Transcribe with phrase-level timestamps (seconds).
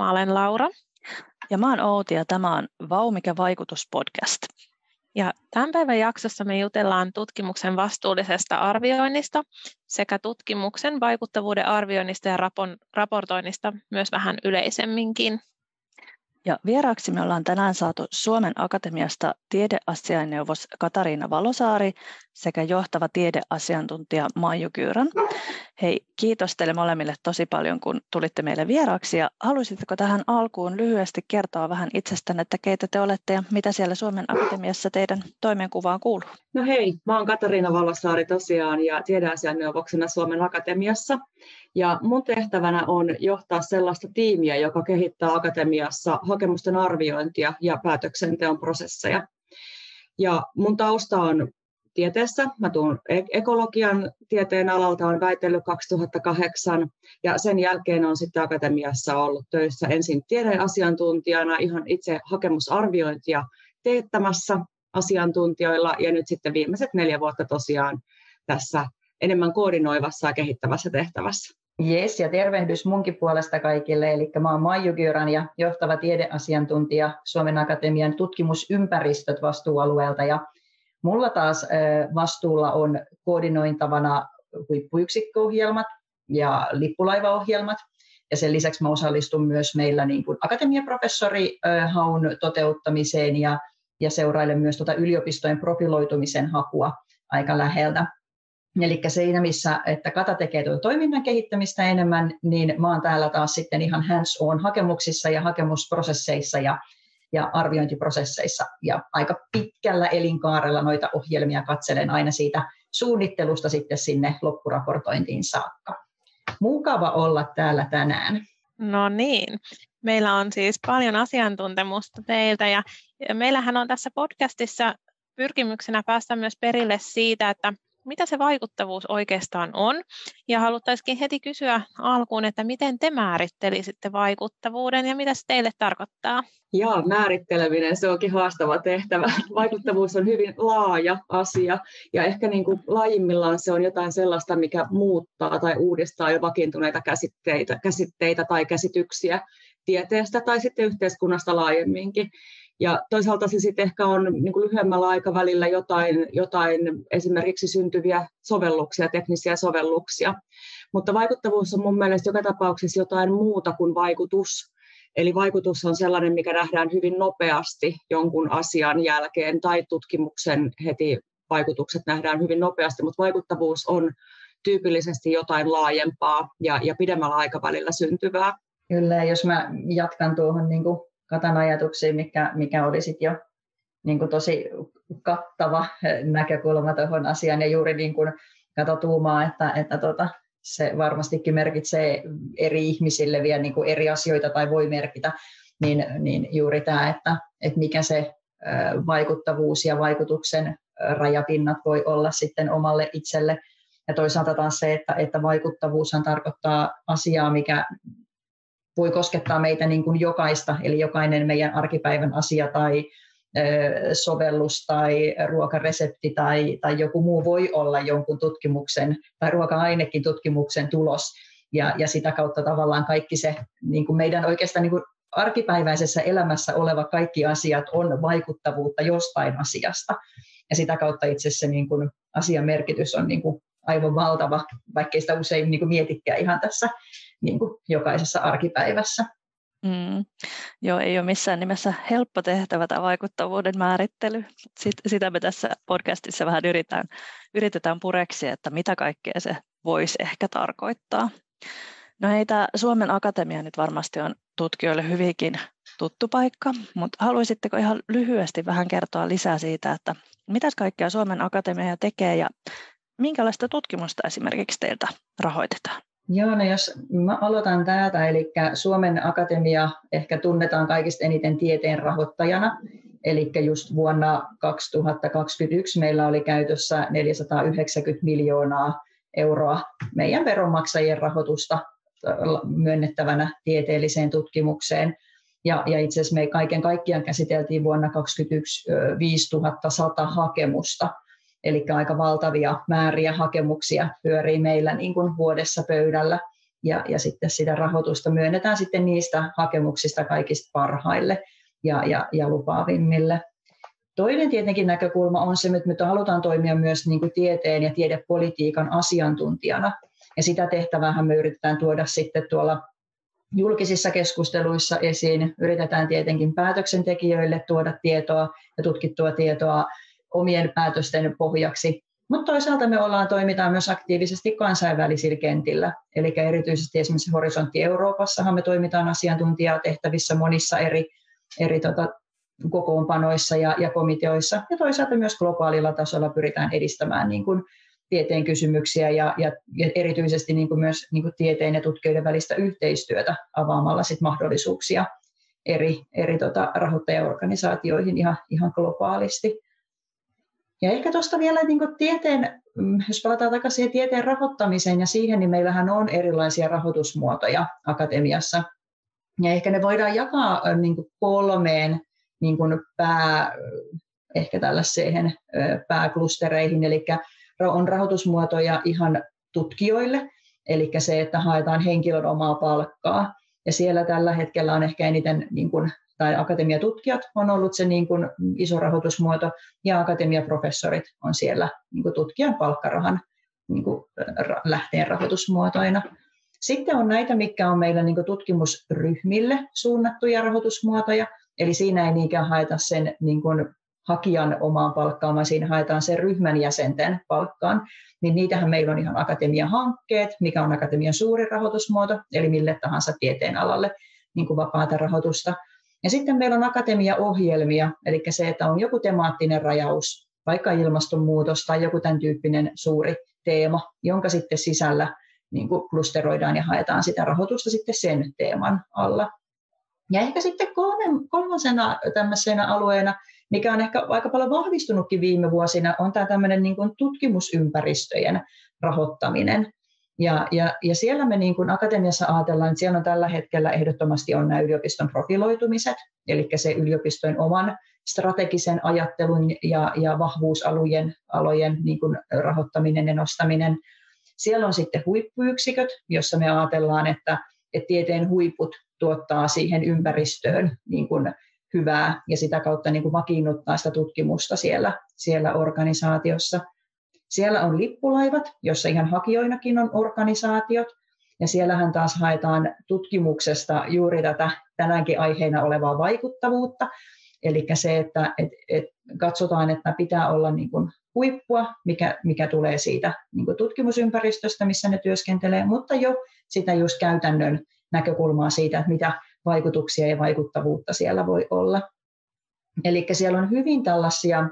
[0.00, 0.68] Mä olen Laura.
[1.50, 4.38] Ja mä oon Outi ja tämä on Vau mikä vaikutus podcast.
[5.14, 9.42] Ja tämän päivän jaksossa me jutellaan tutkimuksen vastuullisesta arvioinnista
[9.86, 12.36] sekä tutkimuksen vaikuttavuuden arvioinnista ja
[12.96, 15.40] raportoinnista myös vähän yleisemminkin.
[16.44, 21.92] Ja vieraaksi me ollaan tänään saatu Suomen Akatemiasta tiedeasiainneuvos Katariina Valosaari
[22.32, 25.08] sekä johtava tiedeasiantuntija Maiju Kyyrän.
[25.82, 29.18] Hei, kiitos teille molemmille tosi paljon, kun tulitte meille vieraaksi.
[29.18, 33.94] Ja haluaisitteko tähän alkuun lyhyesti kertoa vähän itsestänne, että keitä te olette ja mitä siellä
[33.94, 36.28] Suomen Akatemiassa teidän toimenkuvaan kuuluu?
[36.54, 41.18] No hei, mä oon Katariina Valosaari tosiaan ja tiedeasianneuvoksena Suomen Akatemiassa.
[41.74, 49.26] Ja mun tehtävänä on johtaa sellaista tiimiä, joka kehittää akatemiassa hakemusten arviointia ja päätöksenteon prosesseja.
[50.18, 51.48] Ja mun tausta on
[51.94, 52.46] tieteessä.
[52.58, 56.88] Mä tuun e- ekologian tieteen alalta, on väitellyt 2008
[57.22, 63.44] ja sen jälkeen on sitten akatemiassa ollut töissä ensin tiedeasiantuntijana ihan itse hakemusarviointia
[63.82, 64.58] teettämässä
[64.92, 67.98] asiantuntijoilla ja nyt sitten viimeiset neljä vuotta tosiaan
[68.46, 68.86] tässä
[69.20, 71.59] enemmän koordinoivassa ja kehittävässä tehtävässä.
[71.82, 74.12] Jes, ja tervehdys munkin puolesta kaikille.
[74.12, 80.22] Eli mä oon Maiju Gyran ja johtava tiedeasiantuntija Suomen Akatemian tutkimusympäristöt vastuualueelta.
[80.24, 80.46] Ja
[81.02, 81.66] mulla taas
[82.14, 84.26] vastuulla on koordinointavana
[84.68, 85.86] huippuyksikköohjelmat
[86.28, 87.78] ja lippulaivaohjelmat.
[88.30, 91.58] Ja sen lisäksi mä osallistun myös meillä niin kuin akatemiaprofessori
[91.92, 93.58] haun toteuttamiseen ja,
[94.00, 96.92] ja seurailen myös tuota yliopistojen profiloitumisen hakua
[97.30, 98.06] aika läheltä.
[98.80, 103.54] Eli siinä, missä että Kata tekee tuota toiminnan kehittämistä enemmän, niin mä oon täällä taas
[103.54, 106.78] sitten ihan hands-on hakemuksissa ja hakemusprosesseissa ja,
[107.32, 108.66] ja arviointiprosesseissa.
[108.82, 116.04] Ja aika pitkällä elinkaarella noita ohjelmia katselen aina siitä suunnittelusta sitten sinne loppuraportointiin saakka.
[116.60, 118.40] Mukava olla täällä tänään.
[118.78, 119.58] No niin,
[120.02, 122.82] meillä on siis paljon asiantuntemusta teiltä ja
[123.34, 124.94] meillähän on tässä podcastissa
[125.36, 127.72] pyrkimyksenä päästä myös perille siitä, että
[128.10, 129.96] mitä se vaikuttavuus oikeastaan on.
[130.48, 136.42] Ja haluttaisikin heti kysyä alkuun, että miten te määrittelisitte vaikuttavuuden ja mitä se teille tarkoittaa?
[136.72, 139.32] Jaa, määritteleminen, se onkin haastava tehtävä.
[139.54, 141.78] Vaikuttavuus on hyvin laaja asia
[142.12, 147.00] ja ehkä niin kuin laajimmillaan se on jotain sellaista, mikä muuttaa tai uudistaa jo vakiintuneita
[147.00, 149.40] käsitteitä, käsitteitä tai käsityksiä
[149.84, 152.30] tieteestä tai sitten yhteiskunnasta laajemminkin.
[152.80, 156.80] Ja toisaalta se sitten ehkä on niin kuin lyhyemmällä aikavälillä jotain, jotain
[157.10, 160.34] esimerkiksi syntyviä sovelluksia, teknisiä sovelluksia.
[160.92, 164.72] Mutta vaikuttavuus on mun mielestä joka tapauksessa jotain muuta kuin vaikutus.
[165.16, 171.18] Eli vaikutus on sellainen, mikä nähdään hyvin nopeasti jonkun asian jälkeen, tai tutkimuksen heti
[171.50, 174.10] vaikutukset nähdään hyvin nopeasti, mutta vaikuttavuus on
[174.64, 178.52] tyypillisesti jotain laajempaa ja, ja pidemmällä aikavälillä syntyvää.
[178.88, 183.36] Kyllä, jos mä jatkan tuohon niin kuin Katan ajatuksiin, mikä, mikä oli sitten jo
[184.02, 184.70] niin kuin tosi
[185.22, 185.86] kattava
[186.24, 188.32] näkökulma tuohon asiaan ja juuri niin kuin
[188.76, 190.28] Kato tuumaa, että, että tota,
[190.62, 192.22] se varmastikin merkitsee
[192.58, 195.32] eri ihmisille vielä niin kuin eri asioita tai voi merkitä,
[195.80, 198.34] niin, niin juuri tämä, että, että mikä se
[199.06, 200.78] vaikuttavuus ja vaikutuksen
[201.10, 203.58] rajapinnat voi olla sitten omalle itselle.
[204.08, 207.84] Ja toisaalta taas se, että, että vaikuttavuushan tarkoittaa asiaa, mikä
[209.00, 213.04] voi koskettaa meitä niin kuin jokaista, eli jokainen meidän arkipäivän asia tai
[214.12, 221.22] sovellus tai ruokaresepti tai, tai joku muu voi olla jonkun tutkimuksen tai ruoka-ainekin tutkimuksen tulos.
[221.72, 225.02] Ja, ja sitä kautta tavallaan kaikki se niin kuin meidän oikeastaan niin kuin
[225.32, 230.14] arkipäiväisessä elämässä oleva kaikki asiat on vaikuttavuutta jostain asiasta.
[230.70, 234.64] Ja sitä kautta itse asiassa niin kuin asian merkitys on niin kuin aivan valtava,
[234.94, 236.88] vaikkei sitä usein niin kuin mietikään ihan tässä
[237.42, 239.24] niin kuin jokaisessa arkipäivässä.
[239.86, 240.24] Mm.
[240.82, 244.44] Joo, ei ole missään nimessä helppo tehtävä tämä vaikuttavuuden määrittely.
[244.80, 247.04] Sit, sitä me tässä podcastissa vähän yritetään,
[247.54, 251.30] yritetään pureksia, että mitä kaikkea se voisi ehkä tarkoittaa.
[252.20, 255.54] No hei, tämä Suomen Akatemia nyt varmasti on tutkijoille hyvinkin
[255.98, 260.14] tuttu paikka, mutta haluaisitteko ihan lyhyesti vähän kertoa lisää siitä, että
[260.46, 262.48] mitä kaikkea Suomen Akatemia tekee ja
[263.18, 265.08] minkälaista tutkimusta esimerkiksi teiltä
[265.40, 266.02] rahoitetaan?
[266.32, 272.80] Joo, no jos mä aloitan täältä, eli Suomen Akatemia ehkä tunnetaan kaikista eniten tieteen rahoittajana,
[273.24, 279.00] eli just vuonna 2021 meillä oli käytössä 490 miljoonaa
[279.36, 279.80] euroa
[280.14, 281.78] meidän veronmaksajien rahoitusta
[282.76, 285.16] myönnettävänä tieteelliseen tutkimukseen.
[285.64, 291.08] Ja, ja itse asiassa me kaiken kaikkiaan käsiteltiin vuonna 2021 5100 hakemusta,
[291.64, 296.38] Eli aika valtavia määriä hakemuksia pyörii meillä niin kuin vuodessa pöydällä.
[296.82, 301.42] ja, ja sitten sitä rahoitusta myönnetään sitten niistä hakemuksista kaikista parhaille
[301.84, 303.40] ja, ja, ja lupaavimmille.
[304.16, 308.92] Toinen tietenkin näkökulma on se, että me halutaan toimia myös niin kuin tieteen ja tiedepolitiikan
[308.92, 309.92] asiantuntijana.
[310.36, 312.82] Ja sitä tehtävää me yritetään tuoda sitten tuolla
[313.54, 315.54] julkisissa keskusteluissa esiin.
[315.58, 318.48] Yritetään tietenkin päätöksentekijöille tuoda tietoa
[318.78, 319.84] ja tutkittua tietoa
[320.34, 322.00] omien päätösten pohjaksi.
[322.30, 325.92] Mutta toisaalta me ollaan, toimitaan myös aktiivisesti kansainvälisillä kentillä.
[326.16, 331.06] Eli erityisesti esimerkiksi Horisontti Euroopassahan me toimitaan asiantuntijatehtävissä monissa eri,
[331.60, 332.08] eri tota,
[332.70, 334.62] kokoonpanoissa ja, ja komiteoissa.
[334.70, 337.62] Ja toisaalta myös globaalilla tasolla pyritään edistämään niin kuin
[338.08, 342.54] tieteen kysymyksiä ja, ja, ja erityisesti niin kuin myös niin kuin tieteen ja tutkijoiden välistä
[342.54, 345.06] yhteistyötä avaamalla sit mahdollisuuksia
[345.66, 349.58] eri, eri tota, rahoittajaorganisaatioihin ihan, ihan globaalisti.
[350.82, 355.50] Ja ehkä tuosta vielä niin tieteen, mm, jos palataan takaisin tieteen rahoittamiseen ja siihen, niin
[355.50, 358.62] meillähän on erilaisia rahoitusmuotoja akatemiassa.
[359.42, 362.00] Ja ehkä ne voidaan jakaa niin kolmeen
[362.40, 362.56] niin
[362.96, 363.52] pää,
[364.34, 365.34] ehkä tällaiseen
[365.88, 367.04] pääklustereihin, eli
[367.60, 369.22] on rahoitusmuotoja ihan
[369.52, 370.30] tutkijoille,
[370.68, 373.34] eli se, että haetaan henkilön omaa palkkaa.
[373.66, 378.08] Ja siellä tällä hetkellä on ehkä eniten, niin kuin, tai akatemiatutkijat on ollut se niin
[378.08, 379.50] kuin iso rahoitusmuoto,
[379.84, 383.20] ja akatemiaprofessorit on siellä niin kuin tutkijan palkkarahan
[383.68, 384.04] niin kuin
[384.64, 386.02] lähteen rahoitusmuotoina.
[386.60, 391.26] Sitten on näitä, mikä on meillä niin tutkimusryhmille suunnattuja rahoitusmuotoja,
[391.58, 393.68] eli siinä ei niinkään haeta sen niin kuin
[394.08, 397.86] hakijan omaan palkkaan, vaan siinä haetaan sen ryhmän jäsenten palkkaan,
[398.22, 403.12] niin niitähän meillä on ihan akatemian hankkeet, mikä on akatemian suuri rahoitusmuoto, eli mille tahansa
[403.20, 403.90] tieteen alalle
[404.34, 405.54] niin kuin vapaata rahoitusta.
[406.04, 411.82] Ja sitten meillä on akatemia-ohjelmia, eli se, että on joku temaattinen rajaus, vaikka ilmastonmuutos tai
[411.82, 413.14] joku tämän tyyppinen suuri
[413.44, 415.16] teema, jonka sitten sisällä
[415.50, 419.30] niin kuin klusteroidaan ja haetaan sitä rahoitusta sitten sen teeman alla.
[420.12, 420.68] Ja ehkä sitten
[421.30, 423.14] kolmasena tämmöisenä alueena
[423.50, 428.40] mikä on ehkä aika paljon vahvistunutkin viime vuosina, on tämä tämmöinen niin kuin tutkimusympäristöjen
[428.80, 429.72] rahoittaminen.
[430.20, 434.34] Ja, ja, ja siellä me niin kuin akatemiassa ajatellaan, että siellä on tällä hetkellä ehdottomasti
[434.34, 435.96] on nämä yliopiston profiloitumiset,
[436.28, 437.78] eli se yliopistojen oman
[438.08, 443.78] strategisen ajattelun ja, ja vahvuusalujen alojen niin kuin rahoittaminen ja nostaminen.
[444.36, 447.38] Siellä on sitten huippuyksiköt, jossa me ajatellaan, että,
[447.72, 451.34] että tieteen huiput tuottaa siihen ympäristöön niin kuin
[451.74, 456.60] hyvää ja sitä kautta niin kuin vakiinnuttaa sitä tutkimusta siellä, siellä organisaatiossa.
[457.30, 460.86] Siellä on lippulaivat, jossa ihan hakijoinakin on organisaatiot,
[461.40, 466.88] ja siellähän taas haetaan tutkimuksesta juuri tätä tänäänkin aiheena olevaa vaikuttavuutta,
[467.42, 468.84] eli se, että et, et
[469.18, 474.88] katsotaan, että pitää olla niin kuin huippua, mikä, mikä tulee siitä niin kuin tutkimusympäristöstä, missä
[474.88, 476.14] ne työskentelee, mutta jo
[476.48, 477.60] sitä just käytännön
[477.92, 479.12] näkökulmaa siitä, että mitä
[479.44, 481.82] vaikutuksia ja vaikuttavuutta siellä voi olla.
[482.84, 484.48] Eli siellä on hyvin tällaisia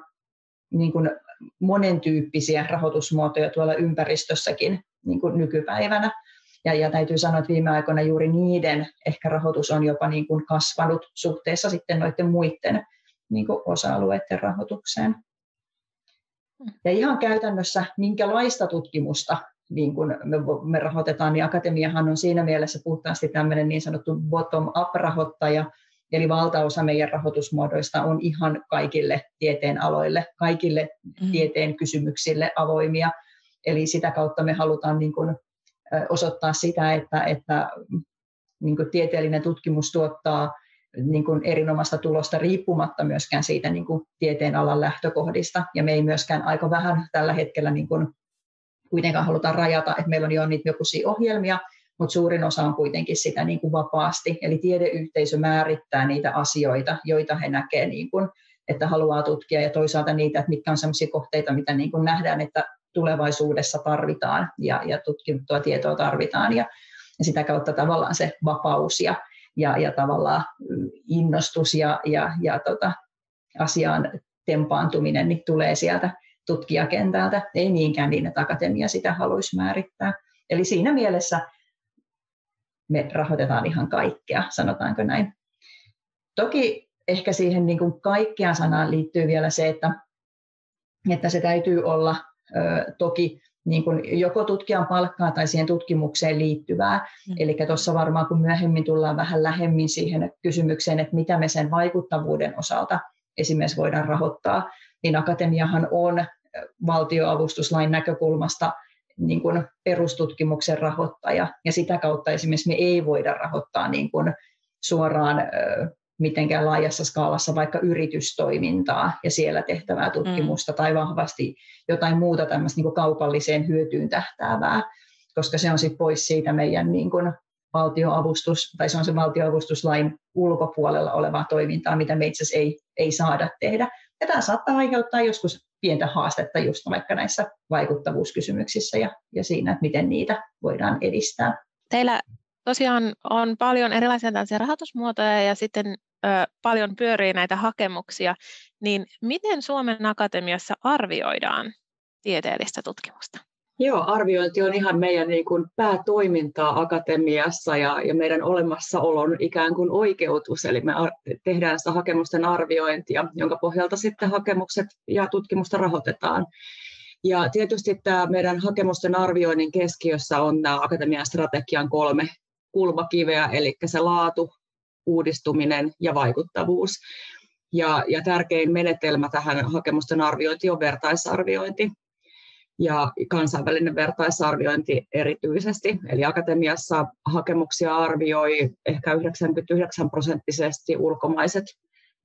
[0.70, 1.10] niin kuin
[1.60, 6.10] monentyyppisiä rahoitusmuotoja tuolla ympäristössäkin niin kuin nykypäivänä.
[6.64, 10.46] Ja, ja täytyy sanoa, että viime aikoina juuri niiden ehkä rahoitus on jopa niin kuin
[10.46, 12.86] kasvanut suhteessa sitten noiden muiden
[13.30, 15.14] niin kuin osa-alueiden rahoitukseen.
[16.84, 19.36] Ja ihan käytännössä, minkälaista tutkimusta
[19.70, 25.70] niin kuin me, me rahoitetaan, niin akatemiahan on siinä mielessä puhtaasti tämmöinen niin sanottu bottom-up-rahoittaja,
[26.12, 30.88] eli valtaosa meidän rahoitusmuodoista on ihan kaikille tieteen aloille, kaikille
[31.20, 31.30] mm.
[31.30, 33.10] tieteen kysymyksille avoimia.
[33.66, 35.36] Eli sitä kautta me halutaan niin kuin
[36.08, 37.70] osoittaa sitä, että, että
[38.62, 40.52] niin kuin tieteellinen tutkimus tuottaa
[41.02, 45.64] niin kuin erinomaista tulosta riippumatta myöskään siitä niin kuin tieteen alan lähtökohdista.
[45.74, 48.08] Ja me ei myöskään aika vähän tällä hetkellä niin kuin
[48.90, 51.58] kuitenkaan haluta rajata, että meillä on jo niitä joku ohjelmia,
[51.98, 54.38] mutta suurin osa on kuitenkin sitä niin kuin vapaasti.
[54.42, 58.08] Eli tiedeyhteisö määrittää niitä asioita, joita he näkevät, niin
[58.68, 62.40] että haluaa tutkia, ja toisaalta niitä, että mitkä on sellaisia kohteita, mitä niin kuin nähdään,
[62.40, 62.64] että
[62.94, 66.56] tulevaisuudessa tarvitaan ja, ja tutkittua tietoa tarvitaan.
[66.56, 66.66] Ja,
[67.18, 69.14] ja sitä kautta tavallaan se vapaus ja,
[69.56, 70.44] ja, ja tavallaan
[71.08, 72.92] innostus ja, ja, ja tota,
[73.58, 74.10] asiaan
[74.46, 76.10] tempaantuminen niin tulee sieltä
[76.46, 80.12] tutkijakentältä, ei niinkään niin, että akatemia sitä haluaisi määrittää.
[80.50, 81.40] Eli siinä mielessä
[82.88, 85.32] me rahoitetaan ihan kaikkea, sanotaanko näin.
[86.34, 89.90] Toki ehkä siihen niin kuin kaikkea sanaan liittyy vielä se, että,
[91.10, 92.16] että se täytyy olla
[92.56, 97.06] ö, toki niin kuin joko tutkijan palkkaa tai siihen tutkimukseen liittyvää.
[97.28, 97.34] Mm.
[97.38, 102.58] Eli tuossa varmaan kun myöhemmin tullaan vähän lähemmin siihen kysymykseen, että mitä me sen vaikuttavuuden
[102.58, 103.00] osalta
[103.36, 104.70] esimerkiksi voidaan rahoittaa,
[105.02, 106.24] niin akatemiahan on
[106.86, 108.72] valtioavustuslain näkökulmasta
[109.18, 114.34] niin kuin perustutkimuksen rahoittaja, ja sitä kautta esimerkiksi me ei voida rahoittaa niin kuin
[114.84, 115.42] suoraan
[116.18, 120.76] mitenkään laajassa skaalassa vaikka yritystoimintaa ja siellä tehtävää tutkimusta mm.
[120.76, 121.54] tai vahvasti
[121.88, 124.82] jotain muuta tämmöistä niin kaupalliseen hyötyyn tähtäävää,
[125.34, 127.32] koska se on sitten pois siitä meidän niin kuin
[127.72, 133.12] valtioavustus, tai se on se valtioavustuslain ulkopuolella olevaa toimintaa, mitä me itse asiassa ei, ei
[133.12, 133.88] saada tehdä.
[134.20, 139.82] Ja tämä saattaa aiheuttaa joskus pientä haastetta just vaikka näissä vaikuttavuuskysymyksissä ja, ja siinä, että
[139.82, 141.64] miten niitä voidaan edistää.
[141.90, 142.20] Teillä
[142.64, 146.28] tosiaan on paljon erilaisia tällaisia rahoitusmuotoja ja sitten ö,
[146.62, 148.34] paljon pyörii näitä hakemuksia,
[148.80, 151.72] niin miten Suomen Akatemiassa arvioidaan
[152.22, 153.47] tieteellistä tutkimusta?
[153.80, 159.90] Joo, arviointi on ihan meidän niin kuin päätoimintaa akatemiassa ja, ja meidän olemassaolon ikään kuin
[159.90, 160.92] oikeutus, eli me
[161.44, 166.46] tehdään sitä hakemusten arviointia, jonka pohjalta sitten hakemukset ja tutkimusta rahoitetaan.
[167.24, 172.28] Ja tietysti tämä meidän hakemusten arvioinnin keskiössä on nämä akatemian strategian kolme
[172.72, 174.50] kulmakiveä, eli se laatu,
[175.06, 176.90] uudistuminen ja vaikuttavuus.
[177.72, 181.90] Ja, ja tärkein menetelmä tähän hakemusten arviointiin on vertaisarviointi
[182.78, 185.98] ja kansainvälinen vertaisarviointi erityisesti.
[186.08, 191.64] Eli akatemiassa hakemuksia arvioi ehkä 99 prosenttisesti ulkomaiset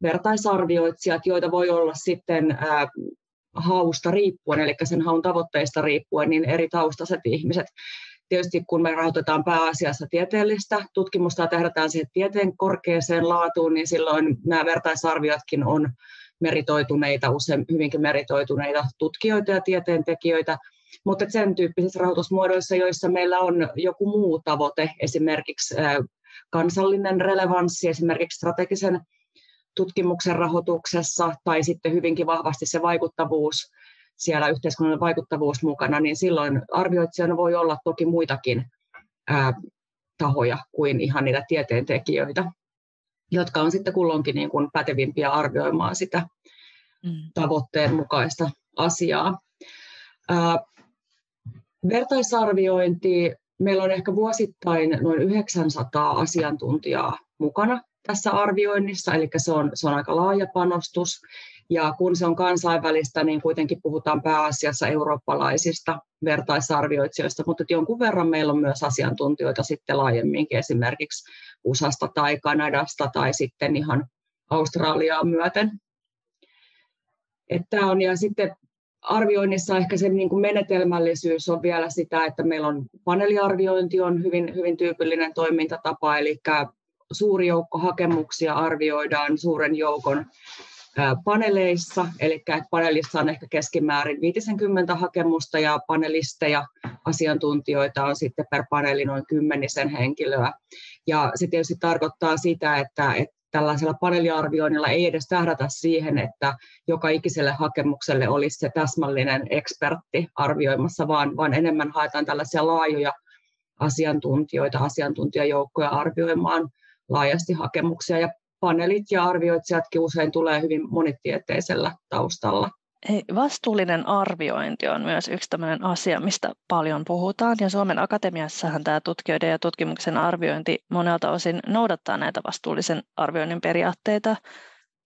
[0.01, 2.57] vertaisarvioitsijat, joita voi olla sitten
[3.55, 7.65] hausta riippuen, eli sen haun tavoitteista riippuen, niin eri taustaiset ihmiset.
[8.29, 14.37] Tietysti kun me rahoitetaan pääasiassa tieteellistä tutkimusta ja tähdätään siihen tieteen korkeaseen laatuun, niin silloin
[14.45, 15.89] nämä vertaisarviotkin on
[16.39, 20.57] meritoituneita, usein hyvinkin meritoituneita tutkijoita ja tieteentekijöitä,
[21.05, 25.75] mutta sen tyyppisissä rahoitusmuodoissa, joissa meillä on joku muu tavoite, esimerkiksi
[26.49, 29.01] kansallinen relevanssi, esimerkiksi strategisen
[29.75, 33.71] tutkimuksen rahoituksessa tai sitten hyvinkin vahvasti se vaikuttavuus,
[34.17, 38.65] siellä yhteiskunnallinen vaikuttavuus mukana, niin silloin arvioitsijana voi olla toki muitakin
[39.27, 39.53] ää,
[40.17, 42.51] tahoja kuin ihan niitä tieteentekijöitä
[43.33, 46.27] jotka on sitten kulloinkin niin kuin pätevimpiä arvioimaan sitä
[47.03, 47.11] mm.
[47.33, 49.39] tavoitteen mukaista asiaa.
[50.29, 50.59] Ää,
[51.89, 59.87] vertaisarviointi, meillä on ehkä vuosittain noin 900 asiantuntijaa mukana tässä arvioinnissa, eli se on, se
[59.87, 61.21] on aika laaja panostus.
[61.73, 68.53] Ja kun se on kansainvälistä, niin kuitenkin puhutaan pääasiassa eurooppalaisista vertaisarvioitsijoista, mutta jonkun verran meillä
[68.53, 71.31] on myös asiantuntijoita sitten laajemminkin, esimerkiksi
[71.63, 74.05] USAsta tai Kanadasta tai sitten ihan
[74.49, 75.71] Australiaa myöten.
[77.49, 78.55] Että on, ja sitten
[79.01, 84.55] arvioinnissa ehkä se niin kuin menetelmällisyys on vielä sitä, että meillä on paneeliarviointi on hyvin,
[84.55, 86.39] hyvin tyypillinen toimintatapa, eli
[87.11, 90.25] suuri joukko hakemuksia arvioidaan suuren joukon
[91.23, 96.65] paneleissa, eli paneelissa on ehkä keskimäärin 50 hakemusta ja panelisteja,
[97.05, 100.53] asiantuntijoita on sitten per paneeli noin kymmenisen henkilöä.
[101.07, 106.57] Ja se tietysti tarkoittaa sitä, että, että tällaisella paneeliarvioinnilla ei edes tähdätä siihen, että
[106.87, 113.13] joka ikiselle hakemukselle olisi se täsmällinen ekspertti arvioimassa, vaan, vaan enemmän haetaan tällaisia laajoja
[113.79, 116.69] asiantuntijoita, asiantuntijajoukkoja arvioimaan
[117.09, 118.19] laajasti hakemuksia.
[118.19, 118.29] Ja
[118.63, 122.69] paneelit ja arvioitsijatkin usein tulee hyvin monitieteisellä taustalla.
[123.35, 127.57] Vastuullinen arviointi on myös yksi tämmöinen asia, mistä paljon puhutaan.
[127.61, 134.35] Ja Suomen Akatemiassahan tämä tutkijoiden ja tutkimuksen arviointi monelta osin noudattaa näitä vastuullisen arvioinnin periaatteita.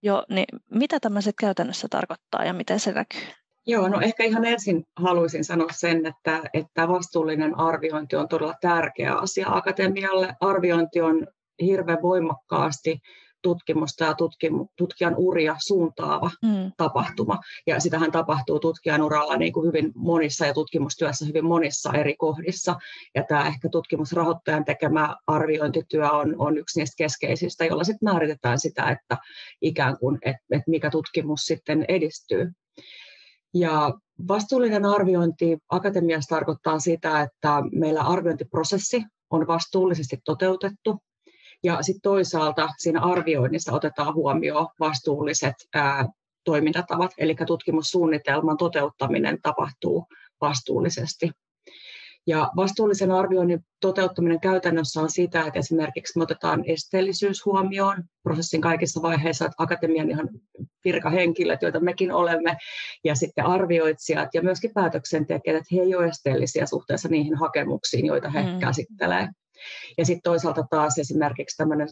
[0.04, 3.22] Jo, niin mitä tämmöiset käytännössä tarkoittaa ja miten se näkyy?
[3.68, 9.16] Joo, no ehkä ihan ensin haluaisin sanoa sen, että, että vastuullinen arviointi on todella tärkeä
[9.16, 10.36] asia akatemialle.
[10.42, 11.28] Arviointi on
[11.62, 13.00] hirveän voimakkaasti
[13.42, 16.72] tutkimusta ja tutkimu, tutkijan uria suuntaava mm.
[16.78, 17.40] tapahtuma.
[17.68, 22.76] Ja sitähän tapahtuu tutkijan uralla niin kuin hyvin monissa ja tutkimustyössä hyvin monissa eri kohdissa.
[23.16, 28.90] Ja tämä ehkä tutkimusrahoittajan tekemä arviointityö on, on yksi niistä keskeisistä, jolla sitten määritetään sitä,
[28.90, 29.18] että
[29.62, 32.52] ikään kuin, että, että mikä tutkimus sitten edistyy.
[33.54, 33.92] Ja
[34.28, 41.00] vastuullinen arviointi akatemiassa tarkoittaa sitä, että meillä arviointiprosessi on vastuullisesti toteutettu
[41.64, 46.06] ja sitten toisaalta siinä arvioinnissa otetaan huomioon vastuulliset ää,
[46.44, 50.06] toimintatavat, eli tutkimussuunnitelman toteuttaminen tapahtuu
[50.42, 51.32] vastuullisesti.
[52.28, 59.02] Ja vastuullisen arvioinnin toteuttaminen käytännössä on sitä, että esimerkiksi me otetaan esteellisyys huomioon prosessin kaikissa
[59.02, 60.30] vaiheissa, että akatemian ihan
[60.86, 62.58] virkahenkilöt, joita mekin olemme,
[63.04, 68.30] ja sitten arvioitsijat ja myöskin päätöksentekijät, että he eivät ole esteellisiä suhteessa niihin hakemuksiin, joita
[68.30, 68.60] he mm.
[68.60, 69.30] käsittelevät.
[69.98, 71.88] Ja sitten toisaalta taas esimerkiksi tämmöinen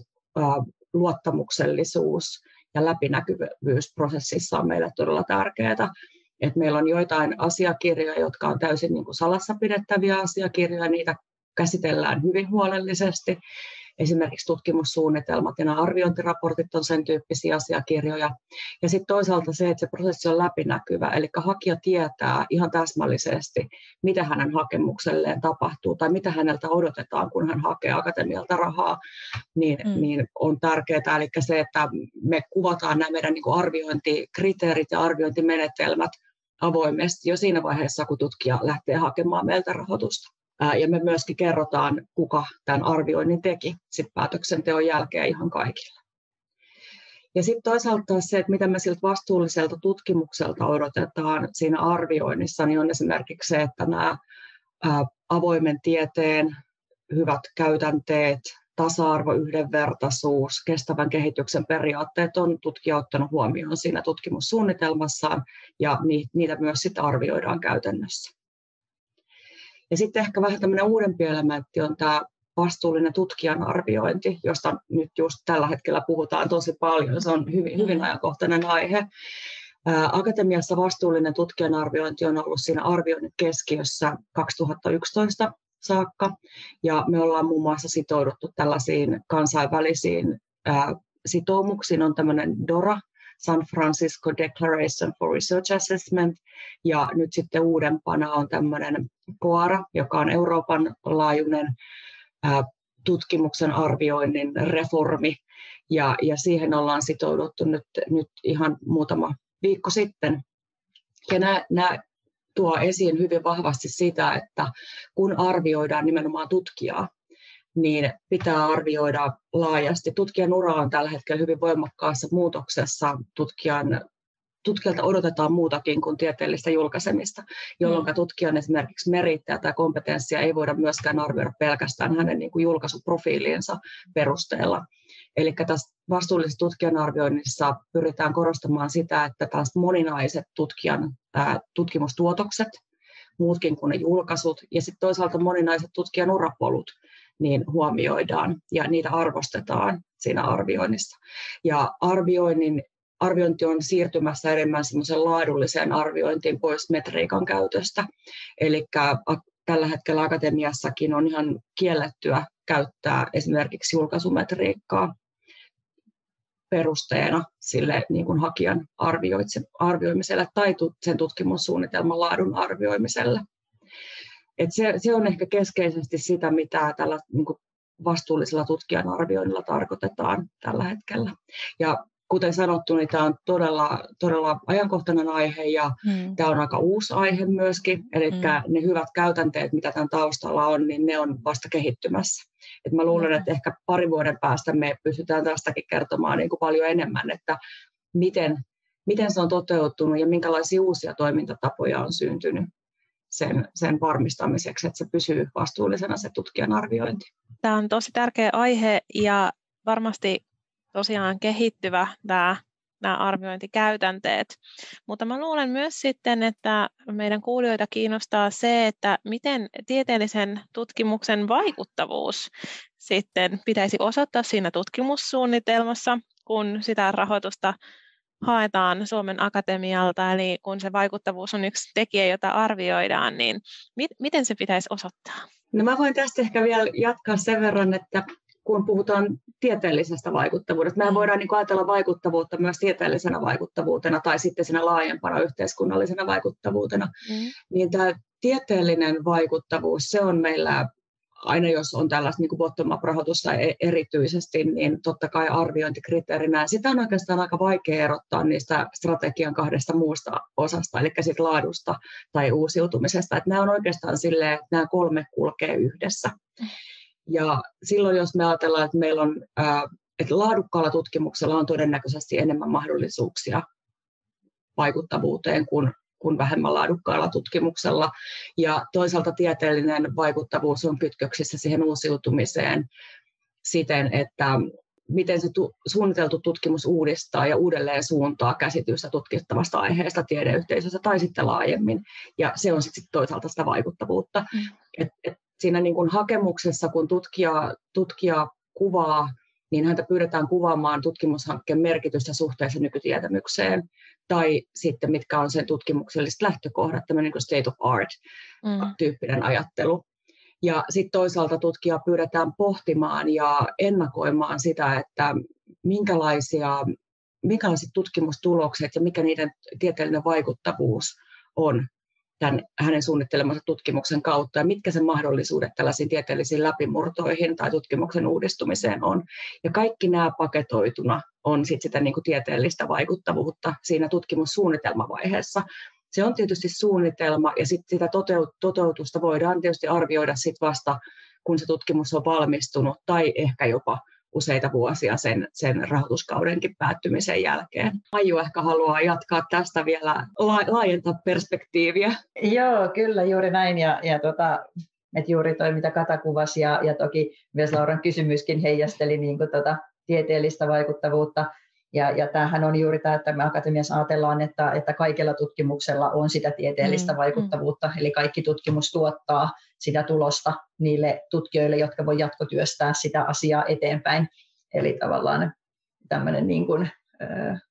[0.93, 2.43] luottamuksellisuus
[2.75, 5.89] ja läpinäkyvyys prosessissa on meille todella tärkeää.
[6.41, 11.15] Et meillä on joitain asiakirjoja, jotka on täysin niin kuin salassa pidettäviä asiakirjoja, niitä
[11.57, 13.39] käsitellään hyvin huolellisesti.
[13.99, 18.29] Esimerkiksi tutkimussuunnitelmat ja nämä arviointiraportit on sen tyyppisiä asiakirjoja.
[18.81, 23.67] Ja sitten toisaalta se, että se prosessi on läpinäkyvä, eli hakija tietää ihan täsmällisesti,
[24.03, 28.97] mitä hänen hakemukselleen tapahtuu tai mitä häneltä odotetaan, kun hän hakee akatemialta rahaa,
[29.55, 30.01] niin, mm.
[30.01, 31.17] niin on tärkeää.
[31.17, 31.89] Eli se, että
[32.23, 36.11] me kuvataan nämä meidän niin arviointikriteerit ja arviointimenetelmät
[36.61, 40.35] avoimesti jo siinä vaiheessa, kun tutkija lähtee hakemaan meiltä rahoitusta.
[40.59, 46.01] Ja me myöskin kerrotaan, kuka tämän arvioinnin teki sit päätöksenteon jälkeen ihan kaikille.
[47.35, 52.89] Ja sitten toisaalta se, että mitä me siltä vastuulliselta tutkimukselta odotetaan siinä arvioinnissa, niin on
[52.89, 54.17] esimerkiksi se, että nämä
[55.29, 56.55] avoimen tieteen
[57.15, 58.39] hyvät käytänteet,
[58.75, 65.43] tasa-arvo, yhdenvertaisuus, kestävän kehityksen periaatteet on tutkija ottanut huomioon siinä tutkimussuunnitelmassaan
[65.79, 66.00] ja
[66.33, 68.44] niitä myös sitten arvioidaan käytännössä.
[69.92, 72.22] Ja sitten ehkä vähän tämmöinen uudempi elementti on tämä
[72.58, 77.22] vastuullinen tutkijan arviointi, josta nyt just tällä hetkellä puhutaan tosi paljon.
[77.22, 79.08] Se on hyvin, hyvin ajankohtainen aihe.
[80.12, 86.36] Akatemiassa vastuullinen tutkijan arviointi on ollut siinä arvioinnin keskiössä 2011 saakka,
[86.84, 90.39] ja me ollaan muun muassa sitouduttu tällaisiin kansainvälisiin
[91.25, 92.01] sitoumuksiin.
[92.01, 93.00] On tämmöinen DORA,
[93.38, 96.38] San Francisco Declaration for Research Assessment,
[96.84, 99.10] ja nyt sitten uudempana on tämmöinen
[99.44, 101.68] COARA, joka on Euroopan laajuinen
[103.06, 105.36] tutkimuksen arvioinnin reformi,
[105.89, 110.42] ja, ja siihen ollaan sitouduttu nyt, nyt ihan muutama viikko sitten.
[111.32, 112.00] Ja nämä, nämä
[112.56, 114.72] tuo esiin hyvin vahvasti sitä, että
[115.15, 117.10] kun arvioidaan nimenomaan tutkijaa,
[117.75, 120.12] niin pitää arvioida laajasti.
[120.15, 123.17] Tutkijan ura on tällä hetkellä hyvin voimakkaassa muutoksessa.
[123.36, 124.01] Tutkijan,
[124.65, 127.44] tutkijalta odotetaan muutakin kuin tieteellistä julkaisemista,
[127.79, 128.13] jolloin mm.
[128.13, 133.78] tutkijan esimerkiksi merittäjä tai kompetenssia ei voida myöskään arvioida pelkästään hänen niin kuin julkaisuprofiiliensa
[134.13, 134.86] perusteella.
[135.38, 142.67] Eli tässä vastuullisessa tutkijan arvioinnissa pyritään korostamaan sitä, että taas moninaiset tutkijan ää, tutkimustuotokset,
[143.39, 146.91] muutkin kuin ne julkaisut, ja sitten toisaalta moninaiset tutkijan urapolut,
[147.39, 151.17] niin huomioidaan ja niitä arvostetaan siinä arvioinnissa.
[151.63, 152.84] Ja arvioinnin,
[153.19, 158.08] arviointi on siirtymässä enemmän semmoisen laadulliseen arviointiin pois metriikan käytöstä.
[158.62, 158.86] Eli
[159.65, 165.15] tällä hetkellä akatemiassakin on ihan kiellettyä käyttää esimerkiksi julkaisumetriikkaa
[166.69, 168.88] perusteena sille niin kuin hakijan
[169.80, 173.41] arvioimiselle tai sen tutkimussuunnitelman laadun arvioimiselle.
[174.58, 177.58] Et se, se on ehkä keskeisesti sitä, mitä tällä niin kuin
[178.04, 181.32] vastuullisella tutkijan arvioinnilla tarkoitetaan tällä hetkellä.
[181.80, 186.36] Ja kuten sanottu, niin tämä on todella, todella ajankohtainen aihe ja mm.
[186.36, 188.04] tämä on aika uusi aihe myöskin.
[188.13, 188.38] Eli mm.
[188.68, 192.52] ne hyvät käytänteet, mitä tämän taustalla on, niin ne on vasta kehittymässä.
[192.86, 193.38] Et mä luulen, mm.
[193.38, 197.58] että ehkä pari vuoden päästä me pystytään tästäkin kertomaan niin kuin paljon enemmän, että
[198.13, 198.58] miten,
[199.06, 202.65] miten se on toteutunut ja minkälaisia uusia toimintatapoja on syntynyt
[203.38, 207.26] sen, sen varmistamiseksi, että se pysyy vastuullisena se tutkijan arviointi.
[207.62, 209.52] Tämä on tosi tärkeä aihe ja
[209.86, 210.45] varmasti
[210.91, 212.56] tosiaan kehittyvä tämä
[213.02, 214.56] nämä arviointikäytänteet.
[215.08, 222.48] Mutta mä luulen myös sitten, että meidän kuulijoita kiinnostaa se, että miten tieteellisen tutkimuksen vaikuttavuus
[222.98, 227.74] sitten pitäisi osoittaa siinä tutkimussuunnitelmassa, kun sitä rahoitusta
[228.45, 233.62] haetaan Suomen Akatemialta, eli kun se vaikuttavuus on yksi tekijä, jota arvioidaan, niin
[233.95, 235.36] mit, miten se pitäisi osoittaa?
[235.73, 238.23] No mä voin tästä ehkä vielä jatkaa sen verran, että
[238.63, 239.27] kun puhutaan
[239.60, 246.27] tieteellisestä vaikuttavuudesta, mehän voidaan niin ajatella vaikuttavuutta myös tieteellisenä vaikuttavuutena tai sitten siinä laajempana yhteiskunnallisena
[246.27, 247.36] vaikuttavuutena, mm.
[247.69, 250.89] niin tämä tieteellinen vaikuttavuus, se on meillä
[251.45, 256.67] aina jos on tällaista niin bottom-up-rahoitusta e-, erityisesti, niin totta kai arviointikriteerinä.
[256.67, 261.95] Sitä on oikeastaan aika vaikea erottaa niistä strategian kahdesta muusta osasta, eli siitä laadusta
[262.31, 263.38] tai uusiutumisesta.
[263.38, 266.29] Että nämä on oikeastaan silleen, että nämä kolme kulkee yhdessä.
[267.29, 269.41] Ja silloin, jos me ajatellaan, että meillä on,
[270.19, 273.62] että laadukkaalla tutkimuksella on todennäköisesti enemmän mahdollisuuksia
[274.77, 275.91] vaikuttavuuteen kuin
[276.25, 278.11] kuin vähemmän laadukkaalla tutkimuksella.
[278.57, 282.85] Ja toisaalta tieteellinen vaikuttavuus on kytköksissä siihen uusiutumiseen
[283.63, 284.45] siten, että
[285.09, 291.45] miten se tu- suunniteltu tutkimus uudistaa ja uudelleen suuntaa käsitystä tutkittavasta aiheesta tiedeyhteisössä tai sitten
[291.45, 292.03] laajemmin.
[292.38, 294.45] Ja se on sitten toisaalta sitä vaikuttavuutta.
[294.53, 294.59] Mm.
[294.97, 299.29] Et, et siinä niin kuin hakemuksessa, kun tutkija, tutkija kuvaa
[299.71, 303.89] niin häntä pyydetään kuvaamaan tutkimushankkeen merkitystä suhteessa nykytietämykseen,
[304.27, 309.45] tai sitten mitkä on sen tutkimukselliset lähtökohdat, tämmöinen niin state of art-tyyppinen mm.
[309.45, 310.05] ajattelu.
[310.63, 315.35] Ja sitten toisaalta tutkija pyydetään pohtimaan ja ennakoimaan sitä, että
[315.83, 316.77] minkälaisia,
[317.43, 321.05] minkälaiset tutkimustulokset ja mikä niiden tieteellinen vaikuttavuus
[321.55, 321.88] on
[322.39, 329.04] tämän hänen suunnittelemansa tutkimuksen kautta ja mitkä sen mahdollisuudet tällaisiin tieteellisiin läpimurtoihin tai tutkimuksen uudistumiseen
[329.04, 329.24] on.
[329.63, 335.62] Ja kaikki nämä paketoituna on sit sitä niin kuin tieteellistä vaikuttavuutta siinä tutkimussuunnitelmavaiheessa.
[336.12, 338.08] Se on tietysti suunnitelma ja sit sitä
[338.60, 341.00] toteutusta voidaan tietysti arvioida sit vasta,
[341.43, 344.00] kun se tutkimus on valmistunut tai ehkä jopa
[344.36, 347.91] useita vuosia sen, sen rahoituskaudenkin päättymisen jälkeen.
[348.12, 350.28] Aiju ehkä haluaa jatkaa tästä vielä
[350.67, 352.12] laajentaa perspektiiviä.
[352.41, 353.78] Joo, kyllä juuri näin.
[353.78, 354.65] Ja, ja tota,
[355.15, 359.50] että juuri toi, mitä Kata kuvasi, ja, ja toki myös Lauran kysymyskin heijasteli niin kuin
[359.52, 361.45] tota, tieteellistä vaikuttavuutta.
[361.95, 366.29] Ja, ja tämähän on juuri tämä, että me akatemiassa ajatellaan, että, että kaikella tutkimuksella on
[366.29, 367.17] sitä tieteellistä mm, mm.
[367.17, 367.93] vaikuttavuutta, mm.
[367.97, 374.27] eli kaikki tutkimus tuottaa sitä tulosta niille tutkijoille, jotka voi jatkotyöstää sitä asiaa eteenpäin.
[374.73, 375.53] Eli tavallaan
[376.10, 376.89] tämmöinen niin kuin,
[377.21, 377.62] äh,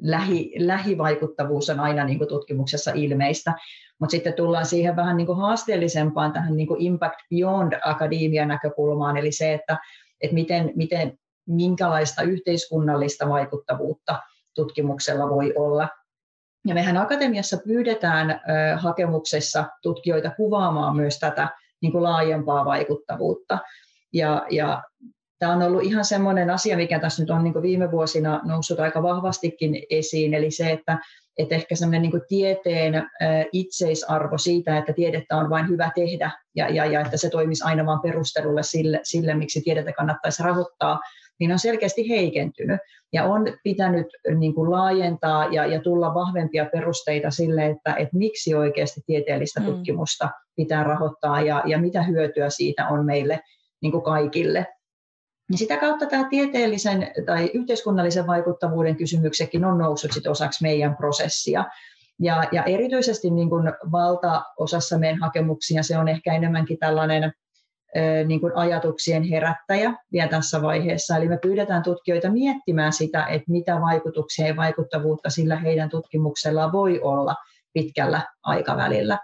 [0.00, 3.54] lähi, lähivaikuttavuus on aina niin kuin tutkimuksessa ilmeistä,
[3.98, 9.16] mutta sitten tullaan siihen vähän niin kuin haasteellisempaan tähän niin kuin impact beyond akademia näkökulmaan,
[9.16, 9.78] eli se, että,
[10.20, 14.18] että miten, miten minkälaista yhteiskunnallista vaikuttavuutta
[14.54, 15.88] tutkimuksella voi olla.
[16.66, 18.40] Ja mehän akatemiassa pyydetään
[18.76, 21.48] hakemuksessa tutkijoita kuvaamaan myös tätä
[21.82, 23.58] niin kuin laajempaa vaikuttavuutta.
[24.12, 24.82] Ja, ja
[25.38, 28.80] tämä on ollut ihan semmoinen asia, mikä tässä nyt on niin kuin viime vuosina noussut
[28.80, 30.98] aika vahvastikin esiin, eli se, että,
[31.38, 33.10] että ehkä semmoinen niin tieteen
[33.52, 37.86] itseisarvo siitä, että tiedettä on vain hyvä tehdä ja, ja, ja että se toimisi aina
[37.86, 41.00] vain perustelulle sille, sille, miksi tiedettä kannattaisi rahoittaa,
[41.40, 42.80] niin on selkeästi heikentynyt
[43.12, 44.06] ja on pitänyt
[44.38, 49.66] niin kuin laajentaa ja, ja tulla vahvempia perusteita sille, että, että miksi oikeasti tieteellistä mm.
[49.66, 53.40] tutkimusta pitää rahoittaa ja, ja mitä hyötyä siitä on meille
[53.82, 54.66] niin kuin kaikille.
[55.50, 61.64] Ja sitä kautta tämä tieteellisen tai yhteiskunnallisen vaikuttavuuden kysymyksekin on noussut sit osaksi meidän prosessia.
[62.20, 67.32] Ja, ja erityisesti niin kuin valtaosassa meidän hakemuksia se on ehkä enemmänkin tällainen
[68.26, 71.16] niin kuin ajatuksien herättäjä vielä tässä vaiheessa.
[71.16, 77.00] Eli me pyydetään tutkijoita miettimään sitä, että mitä vaikutuksia ja vaikuttavuutta sillä heidän tutkimuksellaan voi
[77.00, 77.34] olla
[77.72, 79.18] pitkällä aikavälillä.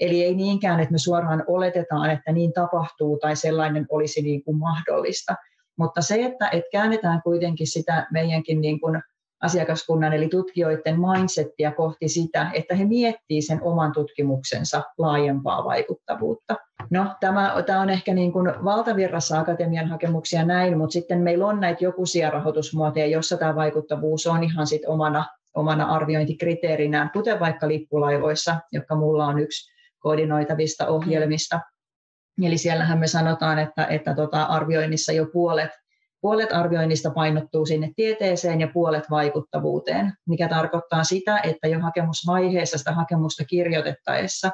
[0.00, 4.56] Eli ei niinkään, että me suoraan oletetaan, että niin tapahtuu tai sellainen olisi niin kuin
[4.56, 5.34] mahdollista.
[5.78, 9.02] Mutta se, että, että käännetään kuitenkin sitä meidänkin niin kuin
[9.44, 16.56] asiakaskunnan eli tutkijoiden mindsettiä kohti sitä, että he miettii sen oman tutkimuksensa laajempaa vaikuttavuutta.
[16.90, 21.60] No, tämä, tämä on ehkä niin kuin valtavirrassa akatemian hakemuksia näin, mutta sitten meillä on
[21.60, 28.56] näitä jokuisia rahoitusmuotoja, jossa tämä vaikuttavuus on ihan sit omana, omana arviointikriteerinään, kuten vaikka lippulaivoissa,
[28.72, 31.60] joka mulla on yksi koordinoitavista ohjelmista.
[32.42, 35.70] Eli siellähän me sanotaan, että, että tota arvioinnissa jo puolet
[36.24, 42.92] Puolet arvioinnista painottuu sinne tieteeseen ja puolet vaikuttavuuteen, mikä tarkoittaa sitä, että jo hakemusvaiheessa sitä
[42.92, 44.50] hakemusta kirjoitettaessa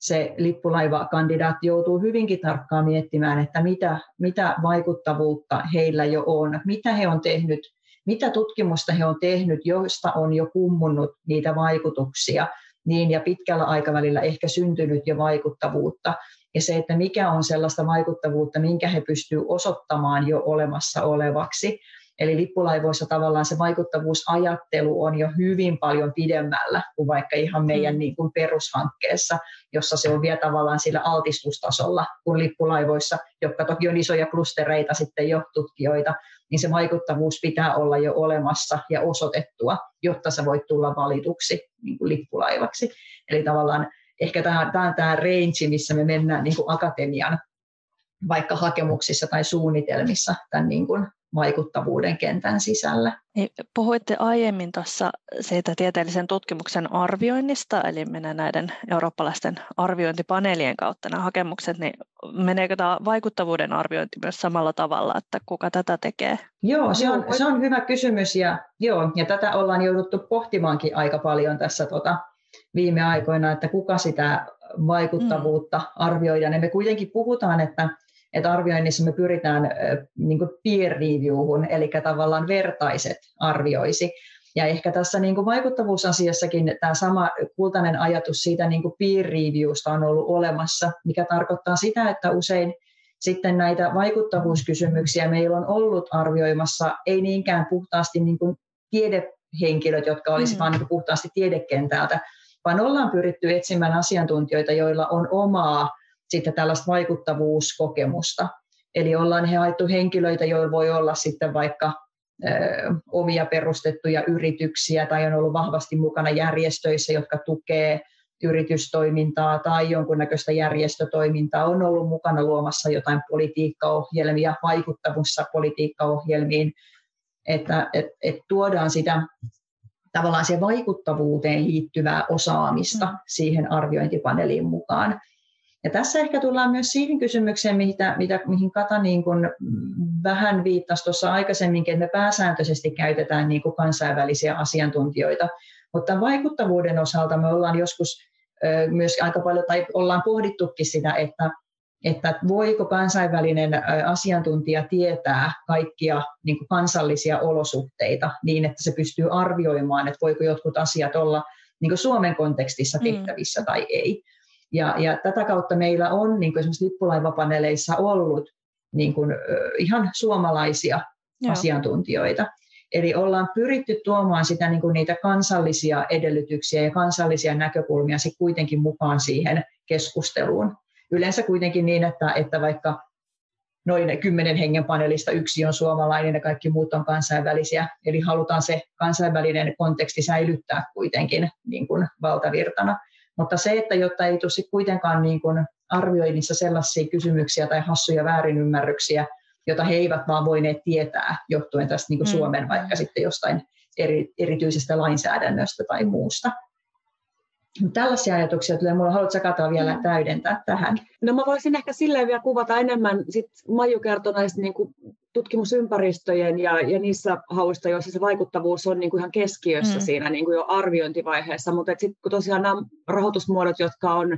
[0.00, 7.08] se lippulaivakandidaatti joutuu hyvinkin tarkkaan miettimään, että mitä, mitä vaikuttavuutta heillä jo on, mitä he
[7.08, 7.60] on tehnyt,
[8.06, 12.46] mitä tutkimusta he on tehnyt, joista on jo kummunnut niitä vaikutuksia,
[12.86, 16.14] niin ja pitkällä aikavälillä ehkä syntynyt jo vaikuttavuutta
[16.54, 21.78] ja se, että mikä on sellaista vaikuttavuutta, minkä he pystyvät osoittamaan jo olemassa olevaksi.
[22.18, 27.98] Eli lippulaivoissa tavallaan se vaikuttavuusajattelu on jo hyvin paljon pidemmällä kuin vaikka ihan meidän mm.
[27.98, 29.38] niin kuin perushankkeessa,
[29.72, 35.28] jossa se on vielä tavallaan sillä altistustasolla kuin lippulaivoissa, jotka toki on isoja klustereita sitten
[35.28, 36.14] jo tutkijoita,
[36.50, 41.98] niin se vaikuttavuus pitää olla jo olemassa ja osoitettua, jotta sä voit tulla valituksi niin
[41.98, 42.90] kuin lippulaivaksi.
[43.30, 43.86] Eli tavallaan
[44.20, 47.38] ehkä tämä, tämä on tämä range, missä me mennään niin kuin akatemian
[48.28, 53.18] vaikka hakemuksissa tai suunnitelmissa tämän niin kuin vaikuttavuuden kentän sisällä.
[53.36, 61.22] Niin, puhuitte aiemmin tuossa siitä tieteellisen tutkimuksen arvioinnista, eli menee näiden eurooppalaisten arviointipaneelien kautta nämä
[61.22, 61.92] hakemukset, niin
[62.32, 66.38] meneekö tämä vaikuttavuuden arviointi myös samalla tavalla, että kuka tätä tekee?
[66.62, 71.18] Joo, se on, se on hyvä kysymys ja, joo, ja tätä ollaan jouduttu pohtimaankin aika
[71.18, 72.18] paljon tässä tota,
[72.74, 74.46] viime aikoina, että kuka sitä
[74.86, 75.84] vaikuttavuutta mm.
[75.96, 76.52] arvioidaan.
[76.52, 77.88] Ja me kuitenkin puhutaan, että,
[78.32, 79.70] että arvioinnissa me pyritään
[80.18, 84.12] niin peer reviewhun, eli tavallaan vertaiset arvioisi.
[84.56, 89.90] Ja ehkä tässä niin kuin vaikuttavuusasiassakin tämä sama kultainen ajatus siitä niin kuin peer reviewsta
[89.90, 92.74] on ollut olemassa, mikä tarkoittaa sitä, että usein
[93.20, 98.56] sitten näitä vaikuttavuuskysymyksiä meillä on ollut arvioimassa, ei niinkään puhtaasti niin kuin
[98.90, 100.60] tiedehenkilöt, jotka olisivat mm.
[100.60, 102.20] vain niin puhtaasti tiedekentältä,
[102.66, 105.90] vaan ollaan pyritty etsimään asiantuntijoita, joilla on omaa
[106.28, 108.48] sitten tällaista vaikuttavuuskokemusta.
[108.94, 111.92] Eli ollaan he haettu henkilöitä, joilla voi olla sitten vaikka
[112.44, 112.48] ö,
[113.12, 118.00] omia perustettuja yrityksiä tai on ollut vahvasti mukana järjestöissä, jotka tukee
[118.42, 126.72] yritystoimintaa tai jonkunnäköistä järjestötoimintaa, on ollut mukana luomassa jotain politiikkaohjelmia, vaikuttavussa politiikkaohjelmiin,
[127.48, 129.22] että et, et tuodaan sitä
[130.18, 133.18] tavallaan siihen vaikuttavuuteen liittyvää osaamista mm.
[133.28, 135.20] siihen arviointipaneeliin mukaan.
[135.84, 139.50] Ja tässä ehkä tullaan myös siihen kysymykseen, mitä, mitä, mihin Kata niin kuin
[140.22, 145.48] vähän viittasi tuossa aikaisemminkin, että me pääsääntöisesti käytetään niin kuin kansainvälisiä asiantuntijoita,
[145.92, 148.18] mutta vaikuttavuuden osalta me ollaan joskus
[148.90, 151.50] myös aika paljon, tai ollaan pohdittukin sitä, että,
[152.04, 153.70] että voiko kansainvälinen
[154.06, 160.76] asiantuntija tietää kaikkia niin kuin kansallisia olosuhteita niin, että se pystyy arvioimaan, että voiko jotkut
[160.76, 161.42] asiat olla
[161.80, 163.04] niin kuin Suomen kontekstissa mm.
[163.04, 163.64] tehtävissä mm.
[163.64, 164.22] tai ei.
[164.72, 168.50] Ja, ja tätä kautta meillä on niin kuin esimerkiksi lippulaivapaneeleissa ollut
[168.92, 169.30] niin kuin,
[169.78, 171.00] ihan suomalaisia
[171.40, 171.52] Joo.
[171.52, 172.46] asiantuntijoita.
[172.92, 178.82] Eli ollaan pyritty tuomaan sitä, niin kuin niitä kansallisia edellytyksiä ja kansallisia näkökulmia sit kuitenkin
[178.82, 180.76] mukaan siihen keskusteluun.
[181.12, 183.02] Yleensä kuitenkin niin, että, että vaikka
[183.86, 187.88] noin kymmenen hengen paneelista yksi on suomalainen ja kaikki muut on kansainvälisiä.
[188.06, 192.98] Eli halutaan se kansainvälinen konteksti säilyttää kuitenkin niin kuin valtavirtana.
[193.38, 199.26] Mutta se, että jotta ei tule kuitenkaan niin kuin arvioinnissa sellaisia kysymyksiä tai hassuja väärinymmärryksiä,
[199.66, 202.38] jota he eivät vaan voineet tietää johtuen tästä niin kuin mm.
[202.38, 203.62] Suomen vaikka sitten jostain
[203.98, 206.50] eri, erityisestä lainsäädännöstä tai muusta.
[207.92, 208.94] Tällaisia ajatuksia tulee.
[208.94, 210.02] Mulla haluatko Kata vielä mm.
[210.02, 210.96] täydentää tähän?
[211.22, 213.24] No mä voisin ehkä silleen vielä kuvata enemmän.
[213.28, 214.94] Sit Maiju kertoi näistä niin kuin
[215.32, 220.00] tutkimusympäristöjen ja, ja niissä hauista, joissa se vaikuttavuus on niin kuin ihan keskiössä mm.
[220.00, 221.74] siinä niin kuin jo arviointivaiheessa.
[221.74, 224.28] Mutta sitten kun tosiaan nämä rahoitusmuodot, jotka on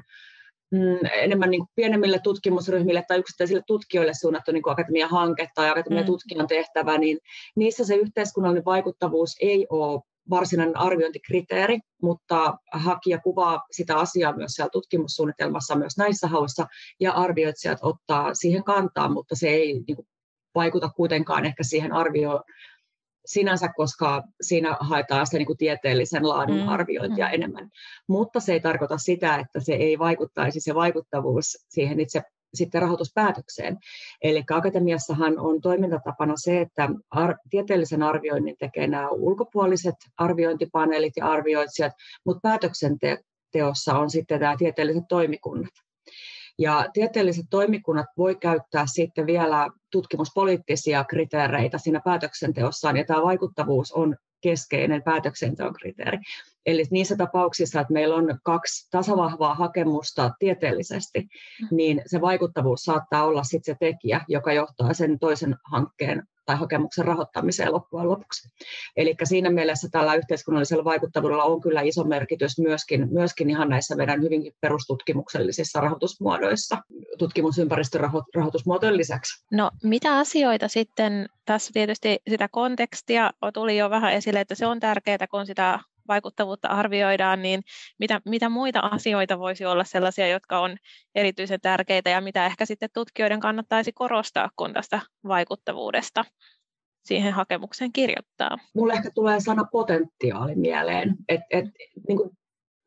[0.71, 6.49] mm, enemmän niin kuin pienemmille tutkimusryhmille tai yksittäisille tutkijoille suunnattu niin akatemia-hanke tai akatemia-tutkijan mm.
[6.49, 7.19] tehtävä, niin
[7.57, 14.71] niissä se yhteiskunnallinen vaikuttavuus ei ole varsinainen arviointikriteeri, mutta hakija kuvaa sitä asiaa myös siellä
[14.73, 16.67] tutkimussuunnitelmassa myös näissä hauissa,
[17.01, 20.09] ja arvioitsijat ottaa siihen kantaa, mutta se ei niin kuin,
[20.55, 22.43] vaikuta kuitenkaan ehkä siihen arvioon
[23.27, 27.35] sinänsä, koska siinä haetaan sitä niin kuin tieteellisen laadun mm, arviointia mm.
[27.35, 27.69] enemmän.
[28.09, 32.23] Mutta se ei tarkoita sitä, että se ei vaikuttaisi se vaikuttavuus siihen itse
[32.55, 33.79] sitten rahoituspäätökseen.
[34.23, 41.93] Eli akatemiassahan on toimintatapana se, että ar- tieteellisen arvioinnin tekee nämä ulkopuoliset arviointipaneelit ja arvioitsijat,
[42.25, 45.73] mutta päätöksenteossa on sitten nämä tieteelliset toimikunnat.
[46.59, 54.17] Ja tieteelliset toimikunnat voi käyttää sitten vielä tutkimuspoliittisia kriteereitä siinä päätöksenteossaan, ja tämä vaikuttavuus on
[54.41, 56.19] keskeinen päätöksenteon kriteeri.
[56.67, 61.77] Eli niissä tapauksissa, että meillä on kaksi tasavahvaa hakemusta tieteellisesti, mm.
[61.77, 67.05] niin se vaikuttavuus saattaa olla sitten se tekijä, joka johtaa sen toisen hankkeen tai hakemuksen
[67.05, 68.49] rahoittamiseen loppujen lopuksi.
[68.97, 74.23] Eli siinä mielessä tällä yhteiskunnallisella vaikuttavuudella on kyllä iso merkitys myöskin, myöskin ihan näissä meidän
[74.23, 76.77] hyvinkin perustutkimuksellisissa rahoitusmuodoissa,
[77.19, 79.45] tutkimusympäristön rahoitusmuotojen lisäksi.
[79.53, 84.81] No mitä asioita sitten, tässä tietysti sitä kontekstia tuli jo vähän esille, että se on
[84.81, 87.63] tärkeää, kun sitä vaikuttavuutta arvioidaan, niin
[87.99, 90.77] mitä, mitä muita asioita voisi olla sellaisia, jotka on
[91.15, 96.25] erityisen tärkeitä ja mitä ehkä sitten tutkijoiden kannattaisi korostaa, kun tästä vaikuttavuudesta
[97.05, 98.59] siihen hakemukseen kirjoittaa?
[98.75, 101.65] Mulle ehkä tulee sana potentiaali mieleen, että et,
[102.09, 102.19] niin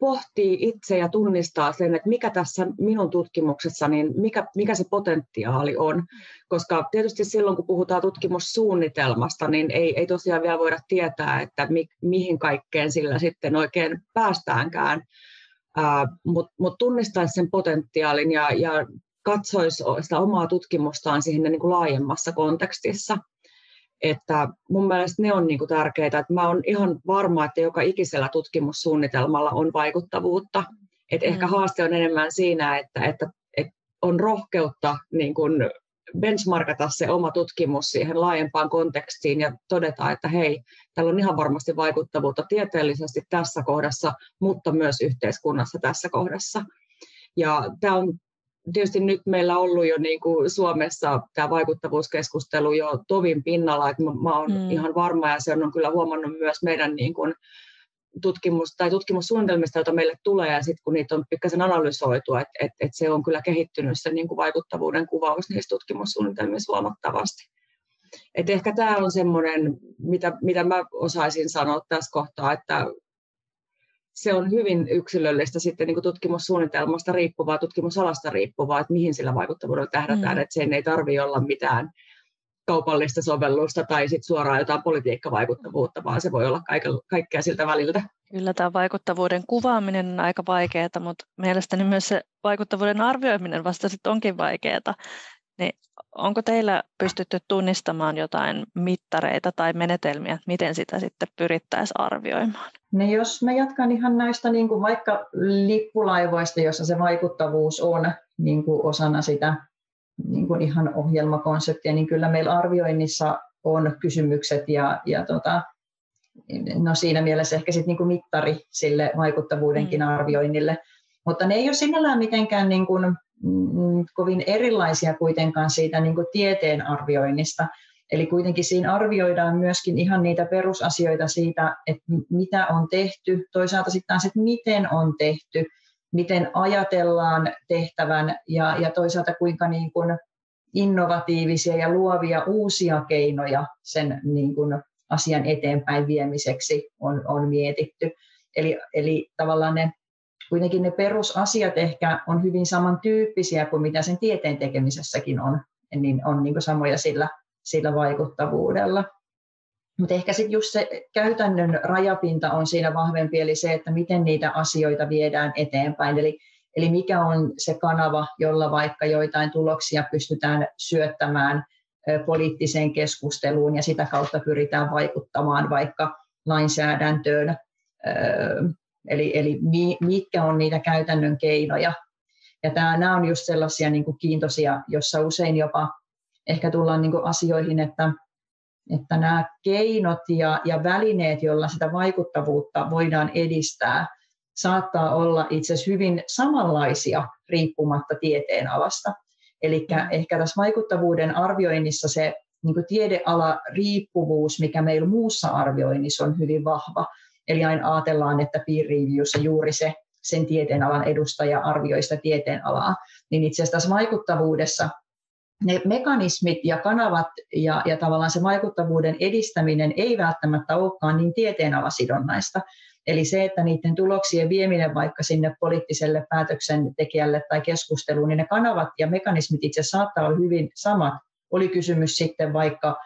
[0.01, 5.77] pohtii itse ja tunnistaa sen, että mikä tässä minun tutkimuksessa, niin mikä, mikä se potentiaali
[5.77, 6.03] on.
[6.47, 11.87] Koska tietysti silloin, kun puhutaan tutkimussuunnitelmasta, niin ei, ei tosiaan vielä voida tietää, että mi,
[12.01, 15.03] mihin kaikkeen sillä sitten oikein päästäänkään.
[16.25, 18.71] Mutta mut tunnistaisi sen potentiaalin ja, ja
[19.23, 23.17] katsoisi sitä omaa tutkimustaan siihen niin kuin laajemmassa kontekstissa–
[24.01, 26.19] että mun mielestä ne on niin kuin tärkeitä.
[26.19, 30.63] Että mä oon ihan varma, että joka ikisellä tutkimussuunnitelmalla on vaikuttavuutta.
[31.11, 31.33] Että mm.
[31.33, 35.53] ehkä haaste on enemmän siinä, että, että, että on rohkeutta niin kuin
[36.19, 41.75] benchmarkata se oma tutkimus siihen laajempaan kontekstiin ja todeta, että hei, tällä on ihan varmasti
[41.75, 46.65] vaikuttavuutta tieteellisesti tässä kohdassa, mutta myös yhteiskunnassa tässä kohdassa.
[47.37, 48.13] Ja tämä on
[48.73, 54.03] tietysti nyt meillä on ollut jo niin kuin Suomessa tämä vaikuttavuuskeskustelu jo tovin pinnalla, että
[54.03, 54.71] mä, mä olen mm.
[54.71, 57.33] ihan varma ja se on kyllä huomannut myös meidän niin kuin
[58.21, 62.71] tutkimus tai tutkimussuunnitelmista, joita meille tulee, ja sitten kun niitä on pikkasen analysoitu, että et,
[62.79, 67.43] et se on kyllä kehittynyt se niin kuin vaikuttavuuden kuvaus niissä tutkimussuunnitelmissa huomattavasti.
[68.35, 72.85] Et ehkä tämä on semmoinen, mitä, mitä mä osaisin sanoa tässä kohtaa, että
[74.13, 79.89] se on hyvin yksilöllistä sitten niin kuin tutkimussuunnitelmasta riippuvaa, tutkimusalasta riippuvaa, että mihin sillä vaikuttavuudella
[79.91, 80.41] tähdätään, mm.
[80.41, 81.89] että sen ei tarvitse olla mitään
[82.67, 86.61] kaupallista sovellusta tai sit suoraan jotain politiikkavaikuttavuutta, vaan se voi olla
[87.09, 88.03] kaikkea siltä väliltä.
[88.31, 94.11] Kyllä tämä vaikuttavuuden kuvaaminen on aika vaikeaa, mutta mielestäni myös se vaikuttavuuden arvioiminen vasta sitten
[94.11, 94.93] onkin vaikeaa.
[95.61, 95.75] Niin
[96.15, 102.71] onko teillä pystytty tunnistamaan jotain mittareita tai menetelmiä, että miten sitä sitten pyrittäisiin arvioimaan?
[102.91, 105.25] No jos mä jatkan ihan näistä niin kuin vaikka
[105.67, 109.55] lippulaivoista, jossa se vaikuttavuus on niin kuin osana sitä
[110.27, 115.61] niin kuin ihan ohjelmakonseptia, niin kyllä meillä arvioinnissa on kysymykset ja, ja tota,
[116.75, 120.07] no siinä mielessä ehkä sit niin kuin mittari sille vaikuttavuudenkin mm.
[120.07, 120.77] arvioinnille.
[121.25, 123.15] Mutta ne ei ole sinällään mitenkään niin kuin,
[124.13, 127.67] kovin erilaisia kuitenkaan siitä niin kuin tieteen arvioinnista.
[128.11, 134.07] Eli kuitenkin siinä arvioidaan myöskin ihan niitä perusasioita siitä, että mitä on tehty, toisaalta sitten
[134.07, 135.65] taas, että miten on tehty,
[136.13, 140.17] miten ajatellaan tehtävän ja, ja toisaalta kuinka niin kuin
[140.73, 148.11] innovatiivisia ja luovia uusia keinoja sen niin kuin asian eteenpäin viemiseksi on, on mietitty.
[148.55, 149.91] Eli, eli tavallaan ne,
[150.51, 155.61] kuitenkin ne perusasiat ehkä on hyvin samantyyppisiä kuin mitä sen tieteen tekemisessäkin on,
[155.95, 157.29] niin on niin samoja sillä,
[157.63, 159.03] sillä vaikuttavuudella.
[159.99, 164.51] Mutta ehkä sitten just se käytännön rajapinta on siinä vahvempi, eli se, että miten niitä
[164.51, 166.17] asioita viedään eteenpäin.
[166.17, 166.39] Eli,
[166.77, 171.65] eli mikä on se kanava, jolla vaikka joitain tuloksia pystytään syöttämään
[172.25, 177.57] poliittiseen keskusteluun ja sitä kautta pyritään vaikuttamaan vaikka lainsäädäntöön.
[179.07, 179.59] Eli, eli
[180.01, 181.93] mitkä on niitä käytännön keinoja.
[182.63, 185.89] Ja tämä, nämä on just sellaisia niin kuin kiintoisia, jossa usein jopa
[186.47, 188.11] ehkä tullaan niin kuin asioihin, että
[188.89, 194.07] että nämä keinot ja, ja välineet, joilla sitä vaikuttavuutta voidaan edistää,
[194.55, 199.13] saattaa olla itse asiassa hyvin samanlaisia riippumatta tieteen alasta.
[199.61, 200.11] Eli mm.
[200.11, 202.33] ehkä tässä vaikuttavuuden arvioinnissa se
[202.63, 207.05] niin tiedeala riippuvuus, mikä meillä muussa arvioinnissa on hyvin vahva.
[207.51, 212.95] Eli aina ajatellaan, että peer reviewssa juuri se sen tieteenalan edustaja arvioi sitä tieteenalaa,
[213.31, 214.89] niin itse asiassa tässä vaikuttavuudessa
[215.63, 222.61] ne mekanismit ja kanavat ja, ja tavallaan se vaikuttavuuden edistäminen ei välttämättä olekaan niin tieteenalasidonnaista.
[223.07, 228.89] Eli se, että niiden tuloksien vieminen vaikka sinne poliittiselle päätöksentekijälle tai keskusteluun, niin ne kanavat
[228.99, 231.13] ja mekanismit itse saattaa olla hyvin samat.
[231.51, 232.97] Oli kysymys sitten vaikka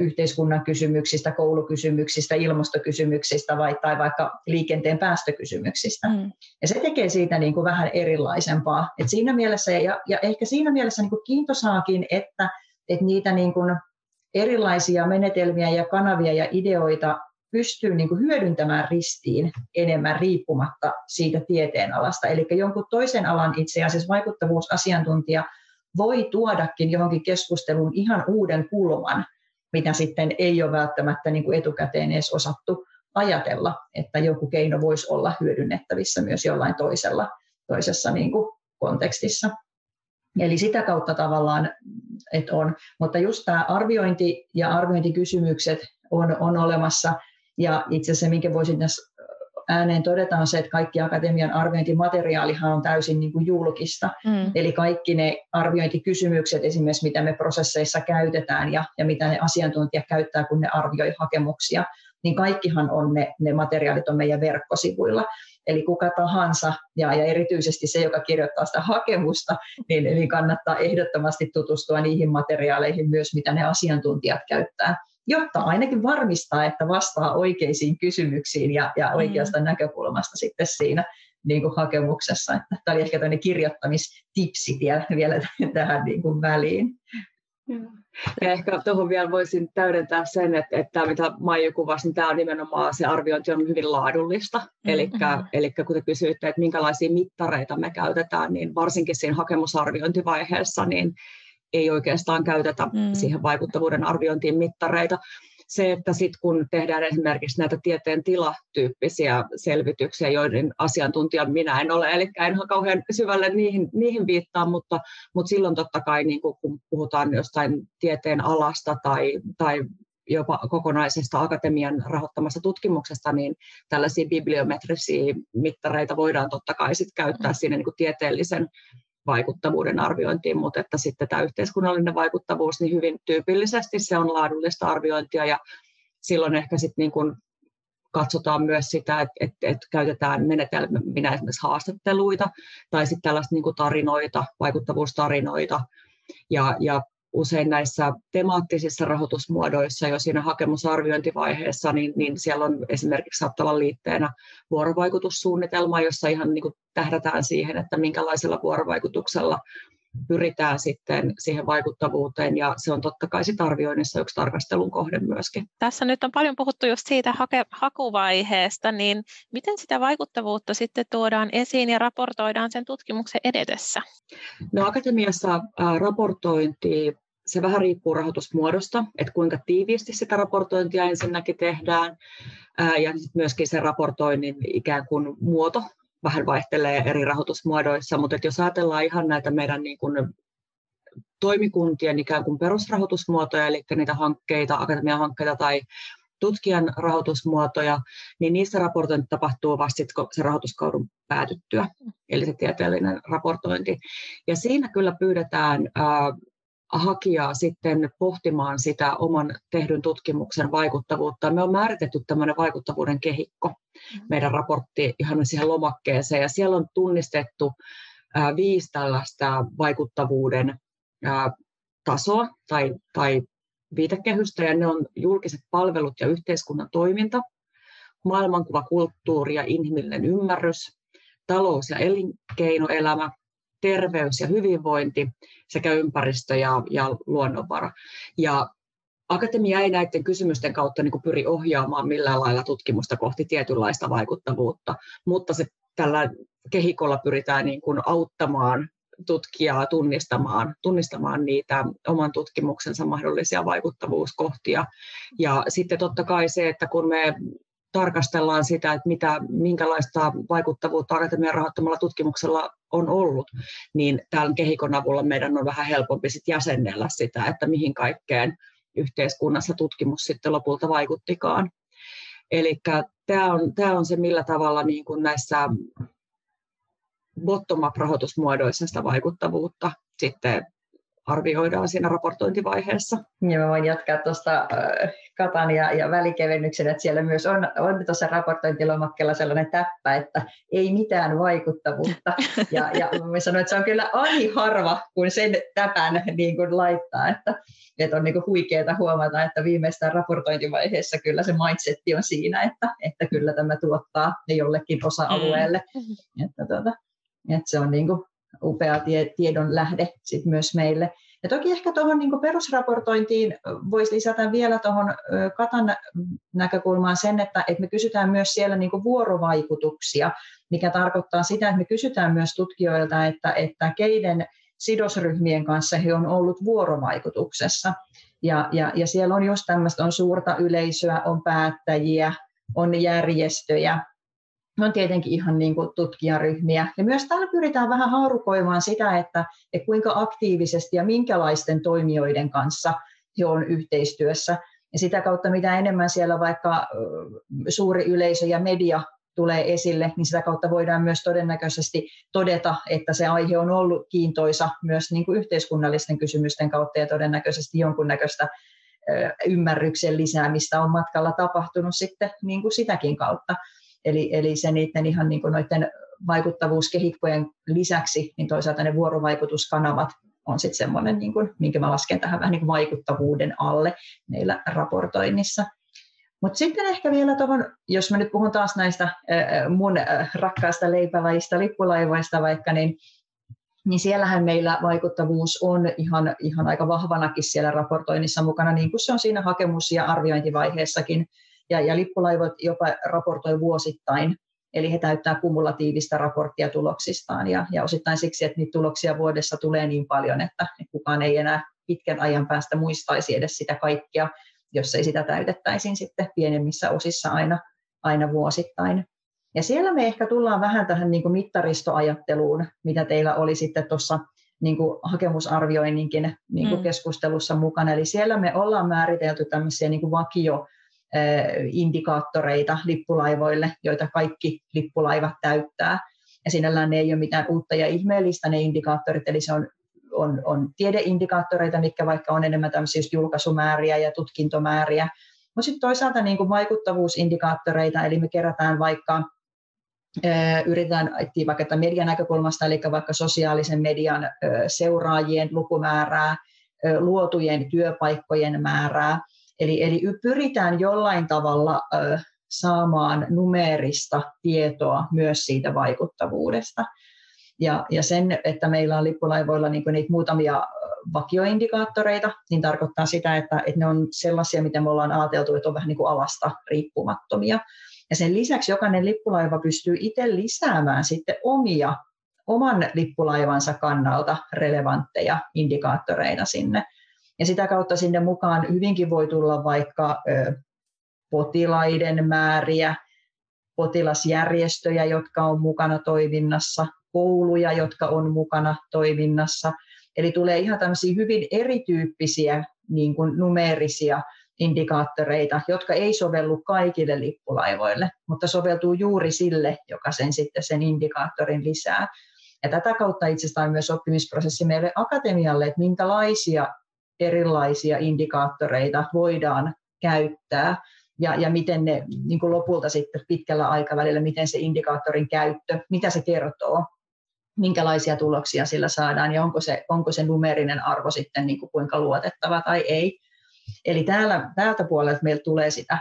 [0.00, 6.08] yhteiskunnan kysymyksistä, koulukysymyksistä, ilmastokysymyksistä vai, tai vaikka liikenteen päästökysymyksistä.
[6.08, 6.32] Mm.
[6.62, 8.88] Ja se tekee siitä niin kuin vähän erilaisempaa.
[8.98, 12.50] Et siinä mielessä, ja, ja ehkä siinä mielessä niin kuin kiintosaakin, että,
[12.88, 13.76] että niitä niin kuin
[14.34, 17.18] erilaisia menetelmiä ja kanavia ja ideoita
[17.50, 22.28] pystyy niin kuin hyödyntämään ristiin enemmän riippumatta siitä tieteenalasta.
[22.28, 25.44] Eli jonkun toisen alan itse asiassa vaikuttavuusasiantuntija
[25.96, 29.26] voi tuodakin johonkin keskusteluun ihan uuden kulman,
[29.76, 35.06] mitä sitten ei ole välttämättä niin kuin etukäteen edes osattu ajatella, että joku keino voisi
[35.10, 37.28] olla hyödynnettävissä myös jollain toisella,
[37.66, 39.50] toisessa niin kuin kontekstissa.
[40.40, 41.70] Eli sitä kautta tavallaan,
[42.32, 42.76] että on.
[43.00, 45.78] Mutta just tämä arviointi ja arviointikysymykset
[46.10, 47.12] on, on olemassa.
[47.58, 49.15] Ja itse asiassa, minkä voisin tässä
[49.68, 54.10] ääneen todeta, on se, että kaikki akatemian arviointimateriaalihan on täysin niin kuin julkista.
[54.24, 54.50] Mm.
[54.54, 60.44] Eli kaikki ne arviointikysymykset esimerkiksi, mitä me prosesseissa käytetään ja, ja mitä ne asiantuntijat käyttää,
[60.44, 61.84] kun ne arvioi hakemuksia,
[62.24, 65.24] niin kaikkihan on ne, ne materiaalit on meidän verkkosivuilla.
[65.66, 69.56] Eli kuka tahansa, ja, ja erityisesti se, joka kirjoittaa sitä hakemusta,
[69.88, 76.64] niin eli kannattaa ehdottomasti tutustua niihin materiaaleihin myös, mitä ne asiantuntijat käyttää jotta ainakin varmistaa,
[76.64, 79.16] että vastaa oikeisiin kysymyksiin ja, ja mm.
[79.16, 79.64] oikeasta mm.
[79.64, 81.04] näkökulmasta sitten siinä
[81.44, 82.54] niin kuin hakemuksessa.
[82.54, 84.78] Että tämä oli ehkä tämmöinen kirjoittamistipsi
[85.16, 85.40] vielä
[85.74, 86.90] tähän niin kuin väliin.
[88.40, 92.36] Ja ehkä tuohon vielä voisin täydentää sen, että, että mitä Maiju kuvasi, niin tämä on
[92.36, 94.58] nimenomaan se arviointi on hyvin laadullista.
[94.58, 95.46] Mm-hmm.
[95.52, 101.14] Eli kun te kysyitte, että minkälaisia mittareita me käytetään, niin varsinkin siinä hakemusarviointivaiheessa, niin
[101.76, 103.12] ei oikeastaan käytetä mm.
[103.12, 105.18] siihen vaikuttavuuden arviointiin mittareita.
[105.68, 112.10] Se, että sitten kun tehdään esimerkiksi näitä tieteen tilatyyppisiä selvityksiä, joiden asiantuntija minä en ole,
[112.10, 115.00] eli en kauhean syvälle niihin, niihin viittaa, mutta,
[115.34, 119.80] mutta silloin totta kai niin kun puhutaan jostain tieteen alasta tai, tai
[120.28, 123.54] jopa kokonaisesta akatemian rahoittamasta tutkimuksesta, niin
[123.88, 127.54] tällaisia bibliometrisiä mittareita voidaan totta kai sit käyttää mm.
[127.54, 128.68] siinä niin kuin tieteellisen
[129.26, 135.44] vaikuttavuuden arviointiin, mutta että sitten tämä yhteiskunnallinen vaikuttavuus, niin hyvin tyypillisesti se on laadullista arviointia
[135.44, 135.58] ja
[136.20, 137.34] silloin ehkä sitten niin kuin
[138.12, 142.50] katsotaan myös sitä, että, että, että käytetään menetelminä esimerkiksi haastatteluita
[142.90, 145.80] tai sitten tällaista niin kuin tarinoita, vaikuttavuustarinoita
[146.50, 147.02] ja, ja
[147.36, 154.30] usein näissä temaattisissa rahoitusmuodoissa jo siinä hakemusarviointivaiheessa, niin, niin siellä on esimerkiksi saattavan liitteenä
[154.70, 159.58] vuorovaikutussuunnitelma, jossa ihan niin kuin tähdätään siihen, että minkälaisella vuorovaikutuksella
[160.28, 165.66] pyritään sitten siihen vaikuttavuuteen ja se on totta kai sit arvioinnissa yksi tarkastelun kohde myöskin.
[165.78, 169.22] Tässä nyt on paljon puhuttu just siitä hake, hakuvaiheesta, niin
[169.52, 174.02] miten sitä vaikuttavuutta sitten tuodaan esiin ja raportoidaan sen tutkimuksen edetessä?
[174.72, 175.60] No akatemiassa
[175.98, 177.16] raportointi
[177.46, 182.16] se vähän riippuu rahoitusmuodosta, että kuinka tiiviisti sitä raportointia ensinnäkin tehdään,
[182.78, 185.82] ää, ja myöskin se raportoinnin ikään kuin muoto
[186.22, 190.14] vähän vaihtelee eri rahoitusmuodoissa, mutta jos ajatellaan ihan näitä meidän niin kuin
[191.40, 195.80] toimikuntien ikään kuin perusrahoitusmuotoja, eli niitä hankkeita, akatemian hankkeita tai
[196.40, 198.00] tutkijan rahoitusmuotoja,
[198.38, 201.88] niin niissä raportointi tapahtuu vasta sitten se rahoituskauden päätyttyä,
[202.28, 203.98] eli se tieteellinen raportointi.
[204.46, 205.88] Ja siinä kyllä pyydetään
[206.92, 211.50] hakijaa sitten pohtimaan sitä oman tehdyn tutkimuksen vaikuttavuutta.
[211.50, 214.26] Me on määritetty tämmöinen vaikuttavuuden kehikko, mm-hmm.
[214.30, 217.72] meidän raportti ihan siihen lomakkeeseen, ja siellä on tunnistettu
[218.56, 220.78] viisi tällaista vaikuttavuuden
[222.04, 223.42] tasoa tai, tai
[223.96, 227.40] viitekehystä, ja ne on julkiset palvelut ja yhteiskunnan toiminta,
[228.24, 230.98] maailmankuva, kulttuuri ja inhimillinen ymmärrys,
[231.46, 233.30] talous- ja elinkeinoelämä,
[233.86, 235.28] terveys ja hyvinvointi
[235.68, 237.90] sekä ympäristö ja, ja luonnonvara.
[238.38, 238.70] Ja
[239.28, 244.94] akatemia ei näiden kysymysten kautta niin pyri ohjaamaan millään lailla tutkimusta kohti tietynlaista vaikuttavuutta,
[245.26, 245.66] mutta se
[245.96, 246.30] tällä
[246.70, 248.88] kehikolla pyritään niin kuin auttamaan
[249.26, 254.84] tutkijaa tunnistamaan, tunnistamaan niitä oman tutkimuksensa mahdollisia vaikuttavuuskohtia.
[255.38, 257.34] Ja sitten totta kai se, että kun me
[257.92, 263.50] tarkastellaan sitä, että mitä, minkälaista vaikuttavuutta akatemian rahoittamalla tutkimuksella on ollut,
[263.94, 268.56] niin tämän kehikon avulla meidän on vähän helpompi sit jäsennellä sitä, että mihin kaikkeen
[268.96, 271.70] yhteiskunnassa tutkimus sitten lopulta vaikuttikaan.
[272.50, 272.80] Eli
[273.26, 275.68] tämä on, tämä on se, millä tavalla niin kuin näissä
[277.44, 280.66] bottom-up-rahoitusmuodoissa sitä vaikuttavuutta sitten
[281.26, 283.16] arvioidaan siinä raportointivaiheessa.
[283.50, 284.68] Ja mä voin jatkaa tuosta
[285.36, 290.92] katan ja, ja välikevennyksen, että siellä myös on, on tuossa raportointilomakkeella sellainen täppä, että ei
[290.92, 292.32] mitään vaikuttavuutta.
[292.70, 296.76] Ja, ja mä sanoin, että se on kyllä aina harva, kun sen täpän niin kuin
[296.76, 297.54] laittaa, että,
[297.98, 303.26] että on niin huikeaa huomata, että viimeistään raportointivaiheessa kyllä se mindsetti on siinä, että, että
[303.26, 305.82] kyllä tämä tuottaa jollekin osa-alueelle.
[305.94, 306.44] Mm.
[306.44, 306.90] Että, tuota,
[307.48, 308.24] että se on niin kuin
[308.62, 311.12] upea tie, tiedon lähde sit myös meille.
[311.46, 313.58] Ja toki ehkä tuohon niin perusraportointiin
[313.90, 315.14] voisi lisätä vielä tuohon
[315.56, 315.96] Katan
[316.54, 320.30] näkökulmaan sen, että, että me kysytään myös siellä niin vuorovaikutuksia,
[320.70, 324.46] mikä tarkoittaa sitä, että me kysytään myös tutkijoilta, että, että keiden
[324.78, 327.92] sidosryhmien kanssa he on ollut vuorovaikutuksessa.
[328.42, 332.32] Ja, ja, ja siellä on just tämmöistä, on suurta yleisöä, on päättäjiä,
[332.74, 334.02] on järjestöjä,
[334.84, 336.86] on tietenkin ihan niin kuin tutkijaryhmiä.
[336.98, 342.94] Ja myös täällä pyritään vähän haarukoimaan sitä, että, että kuinka aktiivisesti ja minkälaisten toimijoiden kanssa
[343.38, 344.58] he on yhteistyössä.
[344.92, 346.86] Ja sitä kautta mitä enemmän siellä vaikka
[347.68, 349.02] suuri yleisö ja media
[349.34, 354.68] tulee esille, niin sitä kautta voidaan myös todennäköisesti todeta, että se aihe on ollut kiintoisa
[354.82, 358.48] myös niin kuin yhteiskunnallisten kysymysten kautta ja todennäköisesti jonkunnäköistä
[359.46, 363.54] ymmärryksen lisäämistä on matkalla tapahtunut sitten niin kuin sitäkin kautta.
[364.06, 365.90] Eli, eli se niiden ihan niin noiden
[366.26, 370.08] vaikuttavuuskehikkojen lisäksi, niin toisaalta ne vuorovaikutuskanavat
[370.46, 373.94] on sitten semmoinen, niin kuin, minkä mä lasken tähän vähän niin kuin vaikuttavuuden alle
[374.30, 375.64] meillä raportoinnissa.
[376.42, 379.08] Mutta sitten ehkä vielä tuohon, jos mä nyt puhun taas näistä
[379.68, 379.94] mun
[380.34, 382.96] rakkaista leipälajista, lippulaivoista vaikka, niin,
[383.84, 389.12] niin siellähän meillä vaikuttavuus on ihan, ihan aika vahvanakin siellä raportoinnissa mukana, niin kuin se
[389.12, 391.26] on siinä hakemus- ja arviointivaiheessakin
[391.70, 394.36] ja, ja lippulaivot jopa raportoi vuosittain,
[394.74, 399.86] eli he täyttää kumulatiivista raporttia tuloksistaan, ja, ja osittain siksi, että niitä tuloksia vuodessa tulee
[399.86, 404.28] niin paljon, että kukaan ei enää pitkän ajan päästä muistaisi edes sitä kaikkea,
[404.72, 407.58] jos ei sitä täytettäisiin sitten pienemmissä osissa aina,
[408.02, 409.04] aina vuosittain.
[409.54, 414.18] Ja siellä me ehkä tullaan vähän tähän niin kuin mittaristoajatteluun, mitä teillä oli sitten tuossa
[414.60, 416.82] niin kuin hakemusarvioinninkin niin kuin mm.
[416.82, 417.92] keskustelussa mukana.
[417.92, 420.66] Eli siellä me ollaan määritelty tämmöisiä niin kuin vakio
[421.72, 425.98] indikaattoreita lippulaivoille, joita kaikki lippulaivat täyttää.
[426.44, 429.68] Ja sinällään ne ei ole mitään uutta ja ihmeellistä ne indikaattorit, eli se on,
[430.12, 435.08] on, on tiedeindikaattoreita, mitkä vaikka on enemmän tämmöisiä julkaisumääriä ja tutkintomääriä.
[435.56, 439.22] Mutta sitten toisaalta niin kuin vaikuttavuusindikaattoreita, eli me kerätään vaikka
[440.66, 444.30] yritetään etsiä vaikka median näkökulmasta, eli vaikka sosiaalisen median
[444.66, 446.36] seuraajien lukumäärää,
[446.98, 449.20] luotujen työpaikkojen määrää.
[449.60, 451.80] Eli, eli pyritään jollain tavalla
[452.50, 456.84] saamaan numeerista tietoa myös siitä vaikuttavuudesta.
[457.60, 460.66] Ja, ja sen, että meillä on lippulaivoilla niin niitä muutamia
[461.12, 465.74] vakioindikaattoreita, niin tarkoittaa sitä, että, että ne on sellaisia, mitä me ollaan ajateltu, että on
[465.74, 467.58] vähän niin kuin alasta riippumattomia.
[468.10, 471.96] Ja sen lisäksi jokainen lippulaiva pystyy itse lisäämään sitten omia,
[472.46, 476.84] oman lippulaivansa kannalta relevantteja indikaattoreita sinne.
[477.38, 480.22] Ja sitä kautta sinne mukaan hyvinkin voi tulla vaikka
[481.30, 482.94] potilaiden määriä,
[483.76, 489.72] potilasjärjestöjä, jotka on mukana toiminnassa, kouluja, jotka on mukana toiminnassa.
[490.16, 494.22] Eli tulee ihan tämmöisiä hyvin erityyppisiä niin kuin numeerisia
[494.58, 501.64] indikaattoreita, jotka ei sovellu kaikille lippulaivoille, mutta soveltuu juuri sille, joka sen sitten sen indikaattorin
[501.64, 502.08] lisää.
[502.62, 506.68] Ja tätä kautta itse asiassa on myös oppimisprosessi meille akatemialle, että minkälaisia
[507.20, 510.76] erilaisia indikaattoreita voidaan käyttää
[511.20, 516.10] ja, ja miten ne niin kuin lopulta sitten pitkällä aikavälillä, miten se indikaattorin käyttö, mitä
[516.10, 516.84] se kertoo,
[517.58, 522.00] minkälaisia tuloksia sillä saadaan ja onko se, onko se numerinen arvo sitten niin kuin kuinka
[522.00, 523.18] luotettava tai ei.
[523.84, 525.98] Eli täällä, täältä puolelta meillä tulee sitä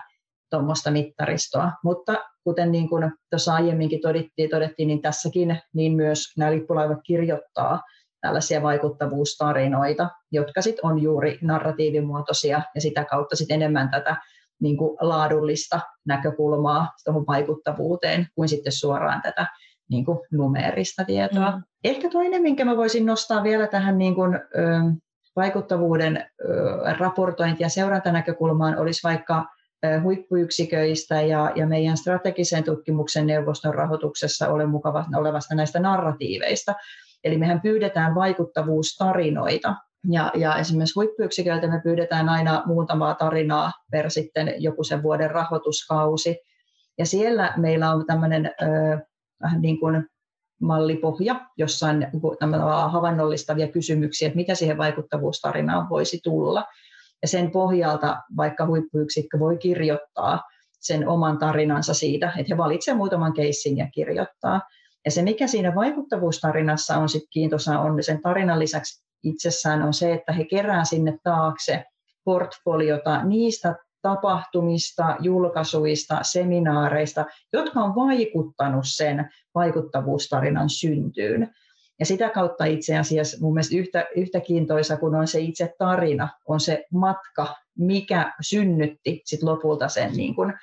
[0.49, 6.51] tuommoista mittaristoa, mutta kuten niin kuin tuossa aiemminkin todettiin, todettiin, niin tässäkin niin myös nämä
[6.51, 7.81] lippulaivat kirjoittaa
[8.25, 14.15] tällaisia vaikuttavuustarinoita, jotka sitten on juuri narratiivimuotoisia ja sitä kautta sitten enemmän tätä
[14.61, 19.47] niin kuin laadullista näkökulmaa tuohon vaikuttavuuteen kuin sitten suoraan tätä
[19.89, 21.51] niin kuin numeerista tietoa.
[21.51, 21.63] Mm.
[21.83, 24.39] Ehkä toinen, minkä mä voisin nostaa vielä tähän niin kuin, ö,
[25.35, 26.47] vaikuttavuuden ö,
[26.97, 29.45] raportointi- ja seurantanäkökulmaan, olisi vaikka
[29.85, 36.73] ö, huippuyksiköistä ja, ja meidän strategisen tutkimuksen neuvoston rahoituksessa ole mukava, olevasta näistä narratiiveista.
[37.25, 39.75] Eli mehän pyydetään vaikuttavuustarinoita.
[40.11, 46.37] Ja, ja esimerkiksi huippuyksiköiltä me pyydetään aina muutamaa tarinaa per sitten joku sen vuoden rahoituskausi.
[46.97, 48.51] Ja siellä meillä on tämmöinen
[49.41, 50.07] vähän niin kuin
[50.61, 52.05] mallipohja, jossa on
[52.91, 56.65] havainnollistavia kysymyksiä, että mitä siihen vaikuttavuustarinaan voisi tulla.
[57.21, 60.43] Ja sen pohjalta vaikka huippuyksikkö voi kirjoittaa
[60.79, 64.61] sen oman tarinansa siitä, että he valitsevat muutaman keissin ja kirjoittaa.
[65.05, 70.13] Ja se, mikä siinä vaikuttavuustarinassa on sitten kiintosaa, on sen tarinan lisäksi itsessään on se,
[70.13, 71.83] että he kerää sinne taakse
[72.23, 81.55] portfoliota niistä tapahtumista, julkaisuista, seminaareista, jotka on vaikuttanut sen vaikuttavuustarinan syntyyn.
[81.99, 86.29] Ja sitä kautta itse asiassa mun mielestä yhtä, yhtä kiintoisa kuin on se itse tarina,
[86.47, 90.53] on se matka, mikä synnytti sit lopulta sen niin kuin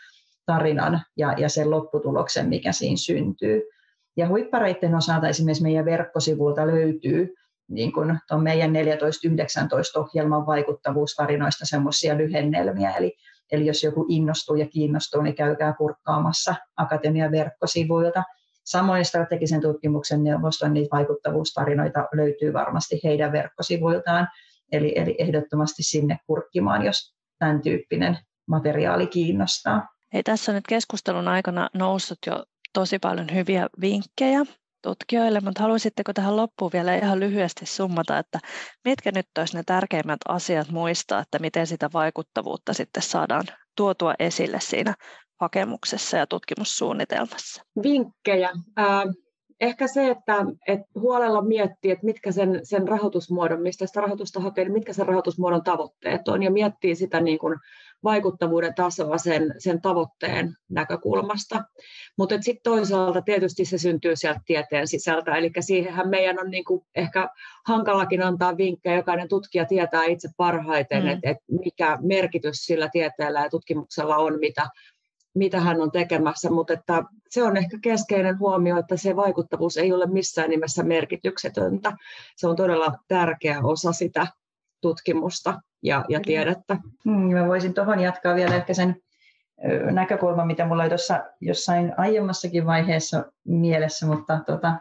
[0.47, 3.63] tarinan ja, ja sen lopputuloksen, mikä siinä syntyy.
[4.17, 7.35] Ja huippareiden osalta esimerkiksi meidän verkkosivulta löytyy
[7.69, 12.91] niin kuin tuon meidän 14-19 ohjelman vaikuttavuustarinoista semmoisia lyhennelmiä.
[12.91, 13.17] Eli,
[13.53, 18.23] eli jos joku innostuu ja kiinnostuu, niin käykää kurkkaamassa Akatemian verkkosivuilta.
[18.65, 24.29] Samoin strategisen tutkimuksen neuvoston niitä vaikuttavuustarinoita löytyy varmasti heidän verkkosivuiltaan.
[24.73, 29.89] Eli, eli ehdottomasti sinne kurkkimaan, jos tämän tyyppinen materiaali kiinnostaa.
[30.13, 34.41] Ei tässä on nyt keskustelun aikana noussut jo tosi paljon hyviä vinkkejä
[34.83, 38.39] tutkijoille, mutta haluaisitteko tähän loppuun vielä ihan lyhyesti summata, että
[38.85, 43.45] mitkä nyt olisi ne tärkeimmät asiat muistaa, että miten sitä vaikuttavuutta sitten saadaan
[43.77, 44.95] tuotua esille siinä
[45.41, 47.63] hakemuksessa ja tutkimussuunnitelmassa?
[47.83, 48.51] Vinkkejä.
[49.61, 50.37] Ehkä se, että,
[50.69, 55.07] että huolella miettii, että mitkä sen, sen rahoitusmuodon, mistä sitä rahoitusta hakee, niin mitkä sen
[55.07, 57.59] rahoitusmuodon tavoitteet on, ja miettii sitä niin kuin
[58.05, 61.65] vaikuttavuuden tasoa sen, sen tavoitteen näkökulmasta.
[62.19, 67.29] Mutta sitten toisaalta tietysti se syntyy sieltä tieteen sisältä, eli siihenhän meidän on niinku ehkä
[67.67, 71.09] hankalakin antaa vinkkejä, jokainen tutkija tietää itse parhaiten, mm.
[71.09, 74.69] että et mikä merkitys sillä tieteellä ja tutkimuksella on, mitä,
[75.35, 79.93] mitä hän on tekemässä, mutta että se on ehkä keskeinen huomio, että se vaikuttavuus ei
[79.93, 81.93] ole missään nimessä merkityksetöntä.
[82.37, 84.27] Se on todella tärkeä osa sitä
[84.81, 86.77] tutkimusta ja, ja tiedettä.
[87.05, 88.97] Hmm, mä voisin tuohon jatkaa vielä ehkä sen
[89.91, 94.77] näkökulman, mitä mulla oli tuossa jossain aiemmassakin vaiheessa mielessä, mutta tota,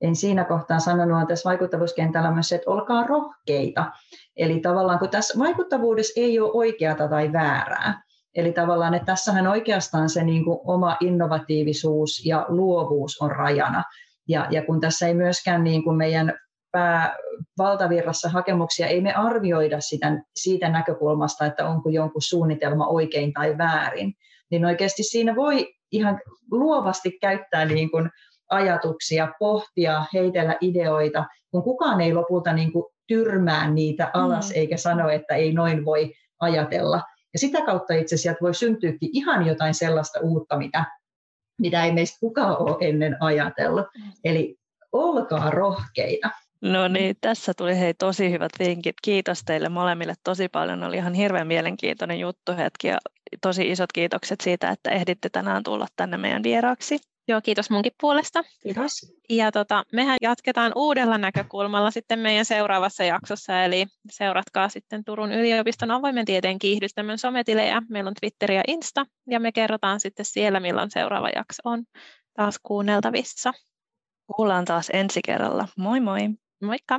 [0.00, 3.92] en siinä kohtaa sanonut on tässä vaikuttavuuskentällä myös se, että olkaa rohkeita.
[4.36, 8.02] Eli tavallaan kun tässä vaikuttavuudessa ei ole oikeata tai väärää,
[8.34, 13.84] Eli tavallaan, että tässähän oikeastaan se niin kuin oma innovatiivisuus ja luovuus on rajana.
[14.28, 16.32] Ja, ja kun tässä ei myöskään niin kuin meidän
[17.58, 24.14] valtavirrassa hakemuksia, ei me arvioida sitä, siitä näkökulmasta, että onko jonkun suunnitelma oikein tai väärin,
[24.50, 26.20] niin oikeasti siinä voi ihan
[26.50, 28.10] luovasti käyttää niin kuin
[28.50, 34.52] ajatuksia, pohtia, heitellä ideoita, kun kukaan ei lopulta niin kuin tyrmää niitä alas mm.
[34.54, 37.02] eikä sano, että ei noin voi ajatella.
[37.32, 40.84] Ja sitä kautta itse asiassa voi syntyäkin ihan jotain sellaista uutta, mitä,
[41.60, 43.86] mitä ei meistä kukaan ole ennen ajatellut.
[43.96, 44.12] Mm.
[44.24, 44.56] Eli
[44.92, 46.30] olkaa rohkeita.
[46.62, 48.96] No niin, tässä tuli hei tosi hyvät vinkit.
[49.02, 50.82] Kiitos teille molemmille tosi paljon.
[50.82, 52.98] Oli ihan hirveän mielenkiintoinen juttuhetki ja
[53.40, 56.98] tosi isot kiitokset siitä, että ehditte tänään tulla tänne meidän vieraaksi.
[57.28, 58.42] Joo, kiitos munkin puolesta.
[58.62, 59.14] Kiitos.
[59.30, 65.90] Ja tota, mehän jatketaan uudella näkökulmalla sitten meidän seuraavassa jaksossa, eli seuratkaa sitten Turun yliopiston
[65.90, 67.82] avoimen tieteen kiihdyttämön sometilejä.
[67.88, 71.84] Meillä on Twitter ja Insta, ja me kerrotaan sitten siellä, milloin seuraava jakso on
[72.34, 73.52] taas kuunneltavissa.
[74.36, 75.68] Kuullaan taas ensi kerralla.
[75.76, 76.28] Moi moi!
[76.62, 76.96] Moikka!